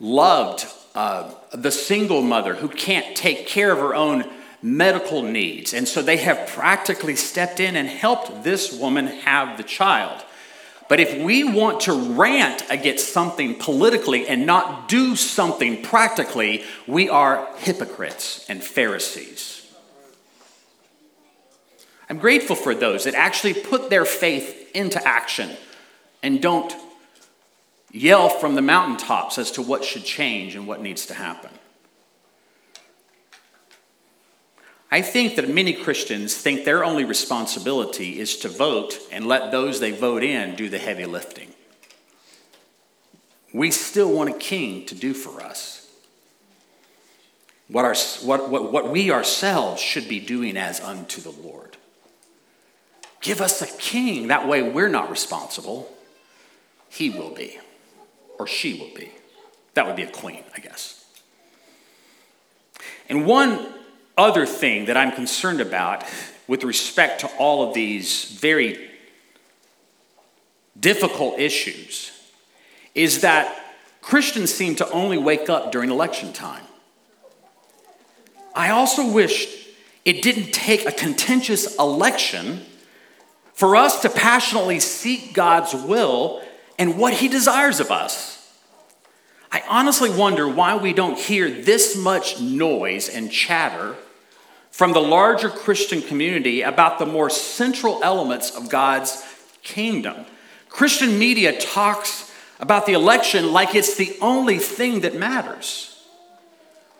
loved 0.00 0.66
uh, 0.94 1.34
the 1.52 1.70
single 1.70 2.22
mother 2.22 2.54
who 2.54 2.68
can't 2.68 3.14
take 3.14 3.46
care 3.46 3.70
of 3.70 3.78
her 3.78 3.94
own 3.94 4.24
medical 4.62 5.22
needs. 5.22 5.74
And 5.74 5.86
so 5.86 6.02
they 6.02 6.16
have 6.18 6.48
practically 6.48 7.16
stepped 7.16 7.60
in 7.60 7.76
and 7.76 7.88
helped 7.88 8.42
this 8.42 8.72
woman 8.72 9.06
have 9.06 9.56
the 9.56 9.62
child. 9.62 10.24
But 10.88 11.00
if 11.00 11.22
we 11.22 11.42
want 11.42 11.80
to 11.82 11.92
rant 11.92 12.62
against 12.70 13.12
something 13.12 13.56
politically 13.56 14.28
and 14.28 14.46
not 14.46 14.88
do 14.88 15.16
something 15.16 15.82
practically, 15.82 16.64
we 16.86 17.08
are 17.08 17.48
hypocrites 17.56 18.44
and 18.48 18.62
Pharisees. 18.62 19.66
I'm 22.08 22.18
grateful 22.18 22.54
for 22.54 22.74
those 22.74 23.04
that 23.04 23.14
actually 23.14 23.54
put 23.54 23.90
their 23.90 24.04
faith 24.04 24.70
into 24.74 25.04
action 25.06 25.50
and 26.22 26.40
don't 26.40 26.74
yell 27.90 28.28
from 28.28 28.54
the 28.54 28.62
mountaintops 28.62 29.38
as 29.38 29.50
to 29.52 29.62
what 29.62 29.84
should 29.84 30.04
change 30.04 30.54
and 30.54 30.68
what 30.68 30.80
needs 30.80 31.06
to 31.06 31.14
happen. 31.14 31.50
I 34.90 35.02
think 35.02 35.36
that 35.36 35.48
many 35.48 35.72
Christians 35.72 36.34
think 36.36 36.64
their 36.64 36.84
only 36.84 37.04
responsibility 37.04 38.20
is 38.20 38.36
to 38.38 38.48
vote 38.48 38.98
and 39.10 39.26
let 39.26 39.50
those 39.50 39.80
they 39.80 39.90
vote 39.90 40.22
in 40.22 40.54
do 40.54 40.68
the 40.68 40.78
heavy 40.78 41.06
lifting. 41.06 41.52
We 43.52 43.70
still 43.70 44.12
want 44.12 44.30
a 44.30 44.38
king 44.38 44.86
to 44.86 44.94
do 44.94 45.12
for 45.12 45.40
us 45.42 45.76
what, 47.68 47.84
our, 47.84 47.94
what, 48.22 48.48
what, 48.48 48.72
what 48.72 48.90
we 48.90 49.10
ourselves 49.10 49.82
should 49.82 50.08
be 50.08 50.20
doing 50.20 50.56
as 50.56 50.80
unto 50.80 51.20
the 51.20 51.30
Lord. 51.30 51.76
Give 53.20 53.40
us 53.40 53.60
a 53.60 53.66
king. 53.78 54.28
That 54.28 54.46
way 54.46 54.62
we're 54.62 54.88
not 54.88 55.10
responsible. 55.10 55.92
He 56.88 57.10
will 57.10 57.34
be, 57.34 57.58
or 58.38 58.46
she 58.46 58.78
will 58.78 58.94
be. 58.94 59.10
That 59.74 59.86
would 59.86 59.96
be 59.96 60.04
a 60.04 60.10
queen, 60.10 60.44
I 60.54 60.60
guess. 60.60 61.04
And 63.08 63.26
one 63.26 63.66
other 64.16 64.46
thing 64.46 64.86
that 64.86 64.96
I'm 64.96 65.12
concerned 65.12 65.60
about 65.60 66.04
with 66.48 66.64
respect 66.64 67.20
to 67.20 67.28
all 67.38 67.68
of 67.68 67.74
these 67.74 68.24
very 68.40 68.90
difficult 70.78 71.38
issues 71.38 72.12
is 72.94 73.20
that 73.20 73.54
Christians 74.00 74.52
seem 74.52 74.76
to 74.76 74.88
only 74.90 75.18
wake 75.18 75.50
up 75.50 75.72
during 75.72 75.90
election 75.90 76.32
time. 76.32 76.64
I 78.54 78.70
also 78.70 79.10
wish 79.10 79.66
it 80.04 80.22
didn't 80.22 80.52
take 80.52 80.86
a 80.86 80.92
contentious 80.92 81.76
election 81.76 82.62
for 83.52 83.74
us 83.76 84.00
to 84.02 84.08
passionately 84.08 84.80
seek 84.80 85.34
God's 85.34 85.74
will 85.74 86.42
and 86.78 86.96
what 86.96 87.14
He 87.14 87.28
desires 87.28 87.80
of 87.80 87.90
us. 87.90 88.36
I 89.50 89.62
honestly 89.68 90.10
wonder 90.10 90.48
why 90.48 90.76
we 90.76 90.92
don't 90.92 91.18
hear 91.18 91.50
this 91.50 91.96
much 91.96 92.40
noise 92.40 93.08
and 93.08 93.30
chatter 93.30 93.96
from 94.76 94.92
the 94.92 95.00
larger 95.00 95.48
Christian 95.48 96.02
community 96.02 96.60
about 96.60 96.98
the 96.98 97.06
more 97.06 97.30
central 97.30 97.98
elements 98.04 98.54
of 98.54 98.68
God's 98.68 99.24
kingdom. 99.62 100.26
Christian 100.68 101.18
media 101.18 101.58
talks 101.58 102.30
about 102.60 102.84
the 102.84 102.92
election 102.92 103.54
like 103.54 103.74
it's 103.74 103.96
the 103.96 104.14
only 104.20 104.58
thing 104.58 105.00
that 105.00 105.14
matters. 105.14 106.04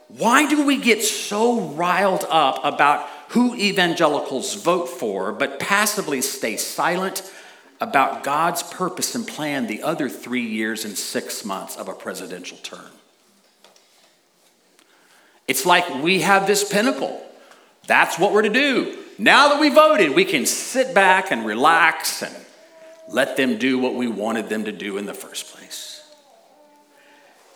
Why 0.09 0.49
do 0.49 0.65
we 0.65 0.79
get 0.79 1.03
so 1.03 1.61
riled 1.61 2.25
up 2.31 2.65
about 2.65 3.07
who 3.29 3.55
evangelicals 3.55 4.55
vote 4.55 4.87
for, 4.89 5.31
but 5.31 5.61
passively 5.61 6.23
stay 6.23 6.57
silent 6.57 7.31
about 7.79 8.25
God's 8.25 8.63
purpose 8.63 9.15
and 9.15 9.29
plan 9.29 9.67
the 9.67 9.83
other 9.83 10.09
three 10.09 10.47
years 10.47 10.87
and 10.87 10.97
six 10.97 11.45
months 11.45 11.77
of 11.77 11.89
a 11.89 11.93
presidential 11.93 12.57
term? 12.57 12.91
It's 15.47 15.67
like 15.67 16.03
we 16.03 16.23
have 16.23 16.47
this 16.47 16.67
pinnacle 16.67 17.23
That's 17.87 18.19
what 18.19 18.33
we're 18.33 18.43
to 18.43 18.49
do. 18.49 18.99
Now 19.19 19.49
that 19.51 19.61
we 19.61 19.69
voted, 19.71 20.15
we 20.15 20.25
can 20.25 20.45
sit 20.45 20.95
back 20.95 21.31
and 21.31 21.47
relax 21.47 22.23
and 22.23 22.35
let 23.09 23.37
them 23.37 23.59
do 23.59 23.79
what 23.79 23.95
we 23.95 24.09
wanted 24.09 24.49
them 24.49 24.65
to 24.65 24.73
do 24.73 24.99
in 24.99 25.07
the 25.07 25.15
first 25.15 25.55
place. 25.55 26.03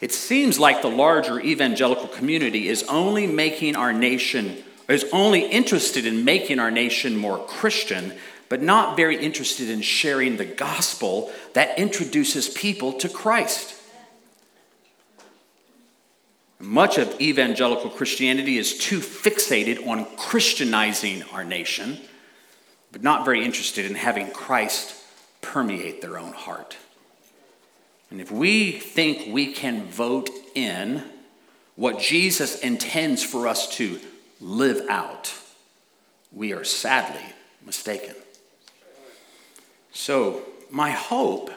It 0.01 0.13
seems 0.13 0.59
like 0.59 0.81
the 0.81 0.89
larger 0.89 1.41
evangelical 1.41 2.09
community 2.09 2.69
is 2.69 2.83
only 2.85 3.27
making 3.27 3.77
our 3.77 3.93
nation, 3.93 4.63
is 4.89 5.05
only 5.13 5.43
interested 5.43 6.07
in 6.07 6.25
making 6.25 6.59
our 6.59 6.71
nation 6.71 7.17
more 7.17 7.39
Christian, 7.47 8.15
but 8.49 8.63
not 8.63 8.97
very 8.97 9.23
interested 9.23 9.69
in 9.69 9.83
sharing 9.83 10.37
the 10.37 10.47
gospel 10.47 11.31
that 11.53 11.79
introduces 11.79 12.49
people 12.49 12.95
to 12.95 13.09
Christ. 13.09 13.75
Much 16.61 16.99
of 16.99 17.19
evangelical 17.23 17.89
Christianity 17.89 18.59
is 18.59 18.77
too 18.77 19.01
fixated 19.01 19.87
on 19.87 20.05
Christianizing 20.17 21.23
our 21.33 21.43
nation, 21.43 21.99
but 22.93 23.03
not 23.03 23.25
very 23.25 23.43
interested 23.43 23.87
in 23.87 23.95
having 23.95 24.31
Christ 24.31 24.95
permeate 25.41 26.03
their 26.03 26.19
own 26.19 26.33
heart. 26.33 26.77
And 28.11 28.21
if 28.21 28.31
we 28.31 28.73
think 28.73 29.33
we 29.33 29.53
can 29.53 29.87
vote 29.87 30.29
in 30.55 31.03
what 31.77 31.99
Jesus 31.99 32.61
intends 32.61 33.23
for 33.23 33.47
us 33.47 33.75
to 33.77 33.99
live 34.39 34.87
out, 34.91 35.33
we 36.31 36.53
are 36.53 36.65
sadly 36.65 37.25
mistaken. 37.65 38.15
So, 39.93 40.43
my 40.71 40.91
hope 40.91 41.51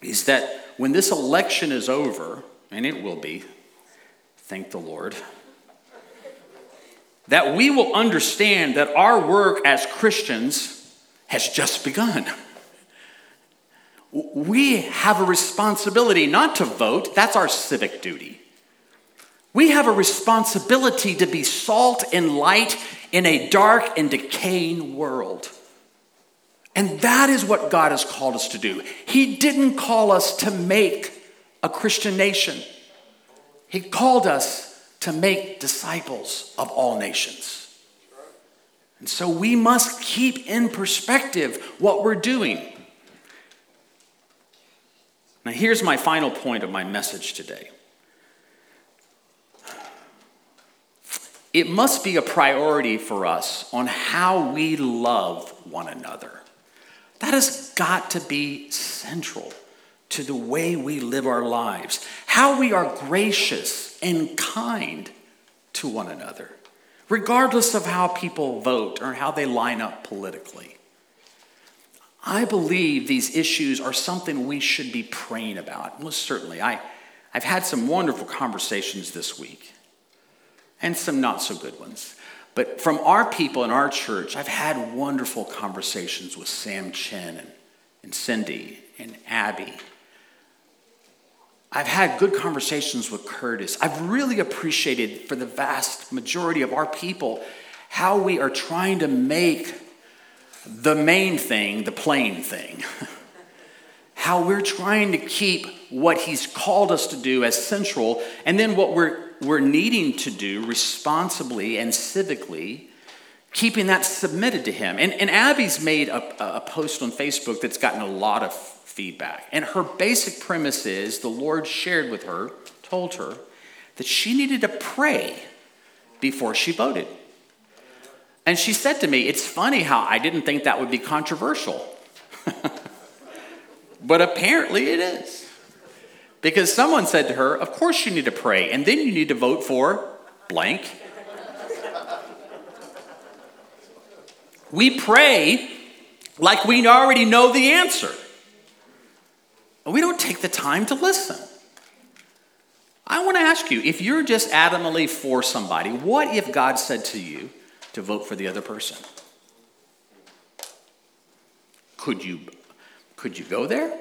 is 0.00 0.24
that 0.24 0.64
when 0.76 0.92
this 0.92 1.10
election 1.10 1.72
is 1.72 1.88
over, 1.88 2.44
and 2.70 2.86
it 2.86 3.02
will 3.02 3.16
be, 3.16 3.44
Thank 4.50 4.72
the 4.72 4.78
Lord. 4.78 5.14
That 7.28 7.54
we 7.54 7.70
will 7.70 7.94
understand 7.94 8.74
that 8.74 8.88
our 8.96 9.24
work 9.24 9.64
as 9.64 9.86
Christians 9.86 10.92
has 11.28 11.48
just 11.48 11.84
begun. 11.84 12.26
We 14.10 14.78
have 14.78 15.20
a 15.20 15.24
responsibility 15.24 16.26
not 16.26 16.56
to 16.56 16.64
vote, 16.64 17.14
that's 17.14 17.36
our 17.36 17.46
civic 17.46 18.02
duty. 18.02 18.40
We 19.52 19.70
have 19.70 19.86
a 19.86 19.92
responsibility 19.92 21.14
to 21.14 21.26
be 21.26 21.44
salt 21.44 22.02
and 22.12 22.36
light 22.36 22.76
in 23.12 23.26
a 23.26 23.48
dark 23.50 23.96
and 23.96 24.10
decaying 24.10 24.96
world. 24.96 25.48
And 26.74 26.98
that 27.02 27.30
is 27.30 27.44
what 27.44 27.70
God 27.70 27.92
has 27.92 28.04
called 28.04 28.34
us 28.34 28.48
to 28.48 28.58
do. 28.58 28.82
He 29.06 29.36
didn't 29.36 29.76
call 29.76 30.10
us 30.10 30.38
to 30.38 30.50
make 30.50 31.12
a 31.62 31.68
Christian 31.68 32.16
nation. 32.16 32.60
He 33.70 33.80
called 33.80 34.26
us 34.26 34.84
to 34.98 35.12
make 35.12 35.60
disciples 35.60 36.52
of 36.58 36.68
all 36.70 36.98
nations. 36.98 37.68
And 38.98 39.08
so 39.08 39.30
we 39.30 39.54
must 39.54 40.02
keep 40.02 40.46
in 40.46 40.68
perspective 40.68 41.74
what 41.78 42.02
we're 42.02 42.16
doing. 42.16 42.66
Now, 45.44 45.52
here's 45.52 45.84
my 45.84 45.96
final 45.96 46.30
point 46.30 46.64
of 46.64 46.70
my 46.70 46.82
message 46.82 47.32
today. 47.34 47.70
It 51.52 51.70
must 51.70 52.02
be 52.02 52.16
a 52.16 52.22
priority 52.22 52.98
for 52.98 53.24
us 53.24 53.72
on 53.72 53.86
how 53.86 54.50
we 54.50 54.76
love 54.76 55.48
one 55.64 55.88
another. 55.88 56.40
That 57.20 57.34
has 57.34 57.72
got 57.76 58.10
to 58.10 58.20
be 58.20 58.70
central 58.70 59.52
to 60.10 60.22
the 60.22 60.34
way 60.34 60.76
we 60.76 61.00
live 61.00 61.26
our 61.26 61.42
lives, 61.42 62.06
how 62.26 62.58
we 62.58 62.72
are 62.72 62.94
gracious 62.98 63.98
and 64.02 64.36
kind 64.36 65.10
to 65.74 65.88
one 65.88 66.08
another, 66.08 66.50
regardless 67.08 67.74
of 67.74 67.86
how 67.86 68.08
people 68.08 68.60
vote 68.60 69.00
or 69.00 69.14
how 69.14 69.30
they 69.30 69.46
line 69.46 69.80
up 69.80 70.04
politically. 70.04 70.76
I 72.24 72.44
believe 72.44 73.08
these 73.08 73.34
issues 73.34 73.80
are 73.80 73.92
something 73.92 74.46
we 74.46 74.60
should 74.60 74.92
be 74.92 75.02
praying 75.02 75.56
about. 75.56 76.02
Most 76.02 76.22
certainly. 76.22 76.60
I, 76.60 76.80
I've 77.32 77.44
had 77.44 77.64
some 77.64 77.88
wonderful 77.88 78.26
conversations 78.26 79.12
this 79.12 79.38
week 79.38 79.72
and 80.82 80.96
some 80.96 81.20
not 81.20 81.40
so 81.40 81.54
good 81.54 81.78
ones. 81.80 82.14
But 82.54 82.80
from 82.80 82.98
our 82.98 83.30
people 83.30 83.64
in 83.64 83.70
our 83.70 83.88
church, 83.88 84.36
I've 84.36 84.48
had 84.48 84.94
wonderful 84.94 85.44
conversations 85.44 86.36
with 86.36 86.48
Sam 86.48 86.92
Chen 86.92 87.36
and, 87.38 87.52
and 88.02 88.14
Cindy 88.14 88.80
and 88.98 89.16
Abby 89.26 89.72
I've 91.72 91.86
had 91.86 92.18
good 92.18 92.34
conversations 92.34 93.10
with 93.10 93.26
Curtis. 93.26 93.78
I've 93.80 94.08
really 94.08 94.40
appreciated 94.40 95.28
for 95.28 95.36
the 95.36 95.46
vast 95.46 96.12
majority 96.12 96.62
of 96.62 96.72
our 96.72 96.86
people 96.86 97.42
how 97.88 98.18
we 98.18 98.40
are 98.40 98.50
trying 98.50 99.00
to 99.00 99.08
make 99.08 99.74
the 100.66 100.94
main 100.94 101.38
thing 101.38 101.84
the 101.84 101.92
plain 101.92 102.42
thing. 102.42 102.82
how 104.14 104.46
we're 104.46 104.60
trying 104.60 105.12
to 105.12 105.18
keep 105.18 105.66
what 105.88 106.18
he's 106.18 106.46
called 106.46 106.92
us 106.92 107.06
to 107.06 107.16
do 107.16 107.42
as 107.42 107.56
central, 107.56 108.22
and 108.44 108.58
then 108.58 108.76
what 108.76 108.94
we're, 108.94 109.30
we're 109.40 109.60
needing 109.60 110.14
to 110.14 110.30
do 110.30 110.64
responsibly 110.66 111.78
and 111.78 111.90
civically, 111.90 112.89
keeping 113.52 113.86
that 113.86 114.04
submitted 114.04 114.64
to 114.64 114.72
him. 114.72 114.96
And, 114.98 115.12
and 115.12 115.30
Abby's 115.30 115.82
made 115.82 116.08
a, 116.08 116.56
a 116.56 116.60
post 116.60 117.02
on 117.02 117.10
Facebook 117.10 117.60
that's 117.60 117.78
gotten 117.78 118.00
a 118.00 118.06
lot 118.06 118.42
of 118.42 118.52
feedback. 118.52 119.46
And 119.52 119.64
her 119.64 119.82
basic 119.82 120.40
premise 120.40 120.86
is 120.86 121.18
the 121.20 121.28
Lord 121.28 121.66
shared 121.66 122.10
with 122.10 122.24
her, 122.24 122.52
told 122.82 123.14
her, 123.14 123.36
that 123.96 124.06
she 124.06 124.36
needed 124.36 124.60
to 124.62 124.68
pray 124.68 125.36
before 126.20 126.54
she 126.54 126.72
voted. 126.72 127.06
And 128.46 128.58
she 128.58 128.72
said 128.72 128.94
to 129.00 129.06
me, 129.06 129.28
It's 129.28 129.46
funny 129.46 129.82
how 129.82 130.00
I 130.00 130.18
didn't 130.18 130.42
think 130.42 130.64
that 130.64 130.80
would 130.80 130.90
be 130.90 130.98
controversial. 130.98 131.86
but 134.02 134.20
apparently 134.20 134.88
it 134.88 135.00
is. 135.00 135.46
Because 136.40 136.72
someone 136.72 137.06
said 137.06 137.28
to 137.28 137.34
her, 137.34 137.54
Of 137.54 137.72
course 137.72 138.06
you 138.06 138.12
need 138.12 138.24
to 138.24 138.32
pray, 138.32 138.70
and 138.70 138.86
then 138.86 138.98
you 138.98 139.12
need 139.12 139.28
to 139.28 139.34
vote 139.34 139.64
for 139.64 140.08
blank. 140.48 140.90
We 144.72 144.98
pray 144.98 145.70
like 146.38 146.64
we 146.64 146.86
already 146.86 147.24
know 147.24 147.52
the 147.52 147.72
answer. 147.72 148.10
And 149.84 149.94
we 149.94 150.00
don't 150.00 150.20
take 150.20 150.40
the 150.40 150.48
time 150.48 150.86
to 150.86 150.94
listen. 150.94 151.36
I 153.06 153.24
want 153.24 153.36
to 153.36 153.42
ask 153.42 153.70
you 153.70 153.80
if 153.80 154.00
you're 154.00 154.22
just 154.22 154.50
adamantly 154.50 155.08
for 155.08 155.42
somebody, 155.42 155.90
what 155.90 156.34
if 156.34 156.52
God 156.52 156.78
said 156.78 157.04
to 157.06 157.20
you 157.20 157.50
to 157.92 158.02
vote 158.02 158.26
for 158.26 158.36
the 158.36 158.46
other 158.46 158.62
person? 158.62 158.96
Could 161.96 162.24
you, 162.24 162.40
could 163.16 163.38
you 163.38 163.44
go 163.44 163.66
there? 163.66 163.98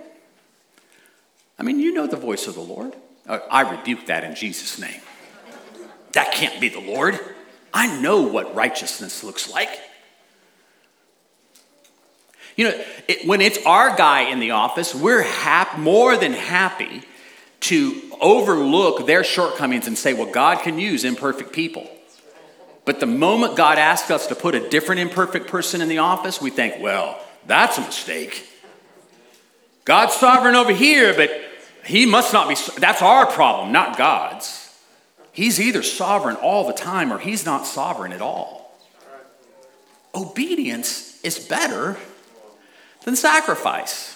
I 1.57 1.63
mean, 1.63 1.79
you 1.79 1.93
know 1.93 2.07
the 2.07 2.17
voice 2.17 2.47
of 2.47 2.55
the 2.55 2.61
Lord. 2.61 2.93
Uh, 3.27 3.39
I 3.49 3.69
rebuke 3.77 4.05
that 4.05 4.23
in 4.23 4.35
Jesus' 4.35 4.79
name. 4.79 5.01
That 6.13 6.31
can't 6.31 6.61
be 6.61 6.69
the 6.69 6.79
Lord. 6.79 7.19
I 7.73 7.99
know 7.99 8.21
what 8.21 8.55
righteousness 8.55 9.23
looks 9.23 9.51
like. 9.51 9.69
You 12.55 12.69
know, 12.69 12.83
it, 13.07 13.27
when 13.27 13.41
it's 13.41 13.63
our 13.65 13.95
guy 13.95 14.21
in 14.29 14.39
the 14.39 14.51
office, 14.51 14.93
we're 14.93 15.23
hap- 15.23 15.77
more 15.77 16.17
than 16.17 16.33
happy 16.33 17.03
to 17.61 18.01
overlook 18.21 19.05
their 19.05 19.23
shortcomings 19.23 19.87
and 19.87 19.97
say, 19.97 20.13
well, 20.13 20.31
God 20.31 20.61
can 20.63 20.79
use 20.79 21.03
imperfect 21.03 21.53
people. 21.53 21.89
But 22.85 22.99
the 22.99 23.05
moment 23.05 23.55
God 23.55 23.77
asks 23.77 24.09
us 24.09 24.27
to 24.27 24.35
put 24.35 24.55
a 24.55 24.69
different 24.69 25.01
imperfect 25.01 25.47
person 25.47 25.81
in 25.81 25.89
the 25.89 25.99
office, 25.99 26.41
we 26.41 26.49
think, 26.49 26.81
well, 26.81 27.19
that's 27.45 27.77
a 27.77 27.81
mistake. 27.81 28.47
God's 29.85 30.13
sovereign 30.13 30.55
over 30.55 30.71
here, 30.73 31.13
but 31.13 31.31
he 31.85 32.05
must 32.05 32.33
not 32.33 32.49
be, 32.49 32.55
that's 32.77 33.01
our 33.01 33.25
problem, 33.25 33.71
not 33.71 33.97
God's. 33.97 34.73
He's 35.31 35.59
either 35.59 35.83
sovereign 35.83 36.35
all 36.37 36.67
the 36.67 36.73
time 36.73 37.13
or 37.13 37.19
he's 37.19 37.45
not 37.45 37.65
sovereign 37.65 38.11
at 38.11 38.21
all. 38.21 38.77
Obedience 40.13 41.19
is 41.23 41.39
better 41.39 41.97
than 43.03 43.15
sacrifice. 43.15 44.15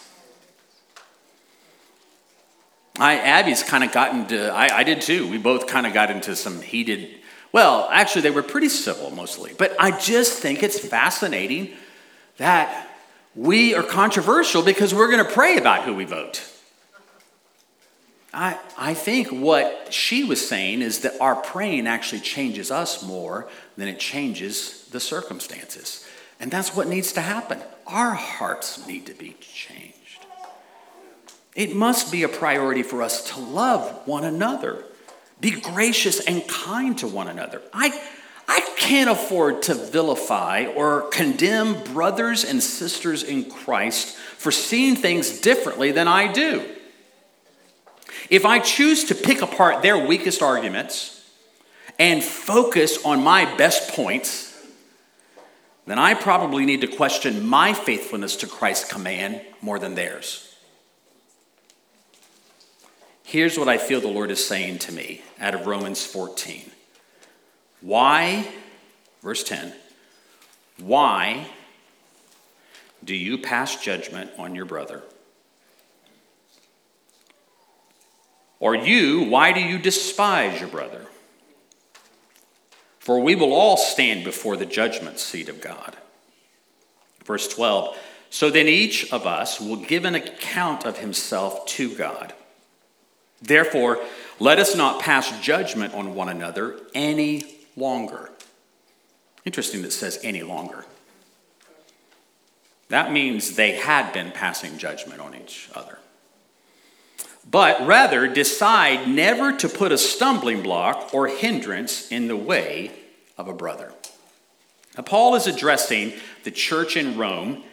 I, 2.99 3.17
Abby's 3.17 3.63
kind 3.63 3.83
of 3.83 3.91
gotten 3.91 4.27
to, 4.27 4.53
I, 4.53 4.79
I 4.79 4.83
did 4.83 5.01
too. 5.01 5.27
We 5.29 5.37
both 5.37 5.67
kind 5.67 5.87
of 5.87 5.93
got 5.93 6.11
into 6.11 6.35
some 6.35 6.61
heated, 6.61 7.09
well, 7.51 7.87
actually, 7.91 8.21
they 8.21 8.31
were 8.31 8.43
pretty 8.43 8.69
civil 8.69 9.09
mostly. 9.11 9.53
But 9.57 9.75
I 9.79 9.97
just 9.97 10.39
think 10.39 10.61
it's 10.61 10.79
fascinating 10.79 11.71
that 12.37 12.89
we 13.35 13.73
are 13.73 13.83
controversial 13.83 14.61
because 14.61 14.93
we're 14.93 15.09
going 15.09 15.25
to 15.25 15.31
pray 15.31 15.57
about 15.57 15.83
who 15.85 15.95
we 15.95 16.05
vote. 16.05 16.43
I, 18.31 18.59
I 18.77 18.93
think 18.95 19.29
what 19.29 19.93
she 19.93 20.23
was 20.23 20.47
saying 20.47 20.81
is 20.81 20.99
that 20.99 21.19
our 21.21 21.35
praying 21.35 21.87
actually 21.87 22.21
changes 22.21 22.71
us 22.71 23.03
more 23.03 23.47
than 23.77 23.87
it 23.87 23.99
changes 23.99 24.87
the 24.91 24.99
circumstances. 24.99 26.07
And 26.39 26.49
that's 26.51 26.75
what 26.75 26.87
needs 26.87 27.13
to 27.13 27.21
happen. 27.21 27.59
Our 27.87 28.13
hearts 28.13 28.87
need 28.87 29.05
to 29.07 29.13
be 29.13 29.35
changed. 29.39 29.93
It 31.55 31.75
must 31.75 32.11
be 32.11 32.23
a 32.23 32.29
priority 32.29 32.83
for 32.83 33.01
us 33.01 33.31
to 33.31 33.39
love 33.39 34.07
one 34.07 34.23
another, 34.23 34.83
be 35.39 35.51
gracious 35.51 36.25
and 36.25 36.47
kind 36.47 36.97
to 36.99 37.07
one 37.07 37.27
another. 37.27 37.61
I, 37.73 37.91
I 38.47 38.61
can't 38.77 39.09
afford 39.09 39.61
to 39.63 39.75
vilify 39.75 40.65
or 40.65 41.09
condemn 41.09 41.83
brothers 41.93 42.43
and 42.43 42.61
sisters 42.63 43.23
in 43.23 43.49
Christ 43.49 44.15
for 44.15 44.51
seeing 44.51 44.95
things 44.95 45.41
differently 45.41 45.91
than 45.91 46.07
I 46.07 46.31
do. 46.31 46.65
If 48.29 48.45
I 48.45 48.59
choose 48.59 49.05
to 49.05 49.15
pick 49.15 49.41
apart 49.41 49.81
their 49.81 49.97
weakest 49.97 50.41
arguments 50.41 51.23
and 51.99 52.23
focus 52.23 53.03
on 53.05 53.23
my 53.23 53.45
best 53.57 53.91
points, 53.91 54.52
then 55.85 55.99
I 55.99 56.13
probably 56.13 56.65
need 56.65 56.81
to 56.81 56.87
question 56.87 57.45
my 57.45 57.73
faithfulness 57.73 58.37
to 58.37 58.47
Christ's 58.47 58.91
command 58.91 59.41
more 59.61 59.79
than 59.79 59.95
theirs. 59.95 60.55
Here's 63.23 63.57
what 63.57 63.67
I 63.67 63.77
feel 63.77 63.99
the 63.99 64.07
Lord 64.07 64.31
is 64.31 64.45
saying 64.45 64.79
to 64.79 64.91
me 64.91 65.21
out 65.39 65.55
of 65.55 65.65
Romans 65.65 66.05
14. 66.05 66.69
Why, 67.81 68.47
verse 69.21 69.43
10, 69.43 69.73
why 70.77 71.47
do 73.03 73.15
you 73.15 73.37
pass 73.37 73.81
judgment 73.83 74.31
on 74.37 74.55
your 74.55 74.65
brother? 74.65 75.03
Or 78.59 78.75
you, 78.75 79.23
why 79.23 79.51
do 79.51 79.59
you 79.59 79.77
despise 79.77 80.59
your 80.59 80.69
brother? 80.69 81.05
For 83.03 83.19
we 83.19 83.35
will 83.35 83.51
all 83.51 83.75
stand 83.75 84.23
before 84.23 84.55
the 84.55 84.65
judgment 84.65 85.19
seat 85.19 85.49
of 85.49 85.59
God. 85.59 85.97
Verse 87.25 87.49
12 87.49 87.97
So 88.29 88.49
then 88.49 88.69
each 88.69 89.11
of 89.11 89.27
us 89.27 89.59
will 89.59 89.75
give 89.75 90.05
an 90.05 90.15
account 90.15 90.85
of 90.85 90.99
himself 90.99 91.65
to 91.65 91.93
God. 91.93 92.31
Therefore, 93.41 93.99
let 94.39 94.57
us 94.57 94.73
not 94.77 95.01
pass 95.01 95.37
judgment 95.41 95.93
on 95.93 96.15
one 96.15 96.29
another 96.29 96.79
any 96.93 97.57
longer. 97.75 98.31
Interesting 99.43 99.81
that 99.81 99.91
says 99.91 100.17
any 100.23 100.41
longer. 100.41 100.85
That 102.87 103.11
means 103.11 103.57
they 103.57 103.73
had 103.73 104.13
been 104.13 104.31
passing 104.31 104.77
judgment 104.77 105.19
on 105.19 105.35
each 105.35 105.69
other. 105.75 105.99
But 107.49 107.85
rather, 107.85 108.27
decide 108.27 109.07
never 109.07 109.55
to 109.57 109.69
put 109.69 109.91
a 109.91 109.97
stumbling 109.97 110.63
block 110.63 111.13
or 111.13 111.27
hindrance 111.27 112.11
in 112.11 112.27
the 112.27 112.37
way 112.37 112.91
of 113.37 113.47
a 113.47 113.53
brother. 113.53 113.93
Now, 114.97 115.03
Paul 115.03 115.35
is 115.35 115.47
addressing 115.47 116.13
the 116.43 116.51
church 116.51 116.95
in 116.95 117.17
Rome, 117.17 117.63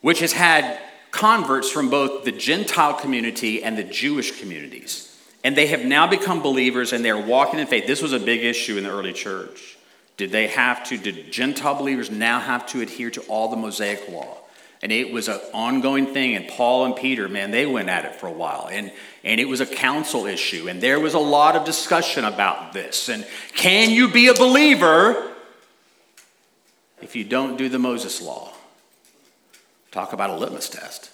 which 0.00 0.20
has 0.20 0.32
had 0.32 0.78
converts 1.10 1.70
from 1.70 1.90
both 1.90 2.24
the 2.24 2.32
Gentile 2.32 2.94
community 2.94 3.62
and 3.62 3.76
the 3.76 3.84
Jewish 3.84 4.40
communities. 4.40 5.08
And 5.44 5.56
they 5.56 5.66
have 5.66 5.84
now 5.84 6.06
become 6.06 6.40
believers 6.42 6.92
and 6.92 7.04
they're 7.04 7.18
walking 7.18 7.58
in 7.60 7.66
faith. 7.66 7.86
This 7.86 8.02
was 8.02 8.12
a 8.12 8.18
big 8.18 8.42
issue 8.44 8.78
in 8.78 8.84
the 8.84 8.90
early 8.90 9.12
church. 9.12 9.76
Did 10.16 10.30
they 10.30 10.46
have 10.48 10.84
to, 10.84 10.96
did 10.96 11.30
Gentile 11.32 11.74
believers 11.74 12.10
now 12.10 12.38
have 12.40 12.66
to 12.68 12.80
adhere 12.80 13.10
to 13.10 13.20
all 13.22 13.48
the 13.48 13.56
Mosaic 13.56 14.08
law? 14.08 14.38
And 14.82 14.90
it 14.90 15.12
was 15.12 15.28
an 15.28 15.40
ongoing 15.54 16.06
thing. 16.06 16.34
And 16.34 16.48
Paul 16.48 16.86
and 16.86 16.96
Peter, 16.96 17.28
man, 17.28 17.52
they 17.52 17.66
went 17.66 17.88
at 17.88 18.04
it 18.04 18.16
for 18.16 18.26
a 18.26 18.32
while. 18.32 18.68
And, 18.70 18.92
and 19.22 19.40
it 19.40 19.48
was 19.48 19.60
a 19.60 19.66
council 19.66 20.26
issue. 20.26 20.68
And 20.68 20.80
there 20.80 20.98
was 20.98 21.14
a 21.14 21.20
lot 21.20 21.54
of 21.54 21.64
discussion 21.64 22.24
about 22.24 22.72
this. 22.72 23.08
And 23.08 23.24
can 23.54 23.90
you 23.90 24.08
be 24.08 24.26
a 24.26 24.34
believer 24.34 25.30
if 27.00 27.14
you 27.14 27.22
don't 27.22 27.56
do 27.56 27.68
the 27.68 27.78
Moses 27.78 28.20
law? 28.20 28.52
Talk 29.92 30.12
about 30.12 30.30
a 30.30 30.36
litmus 30.36 30.68
test. 30.68 31.10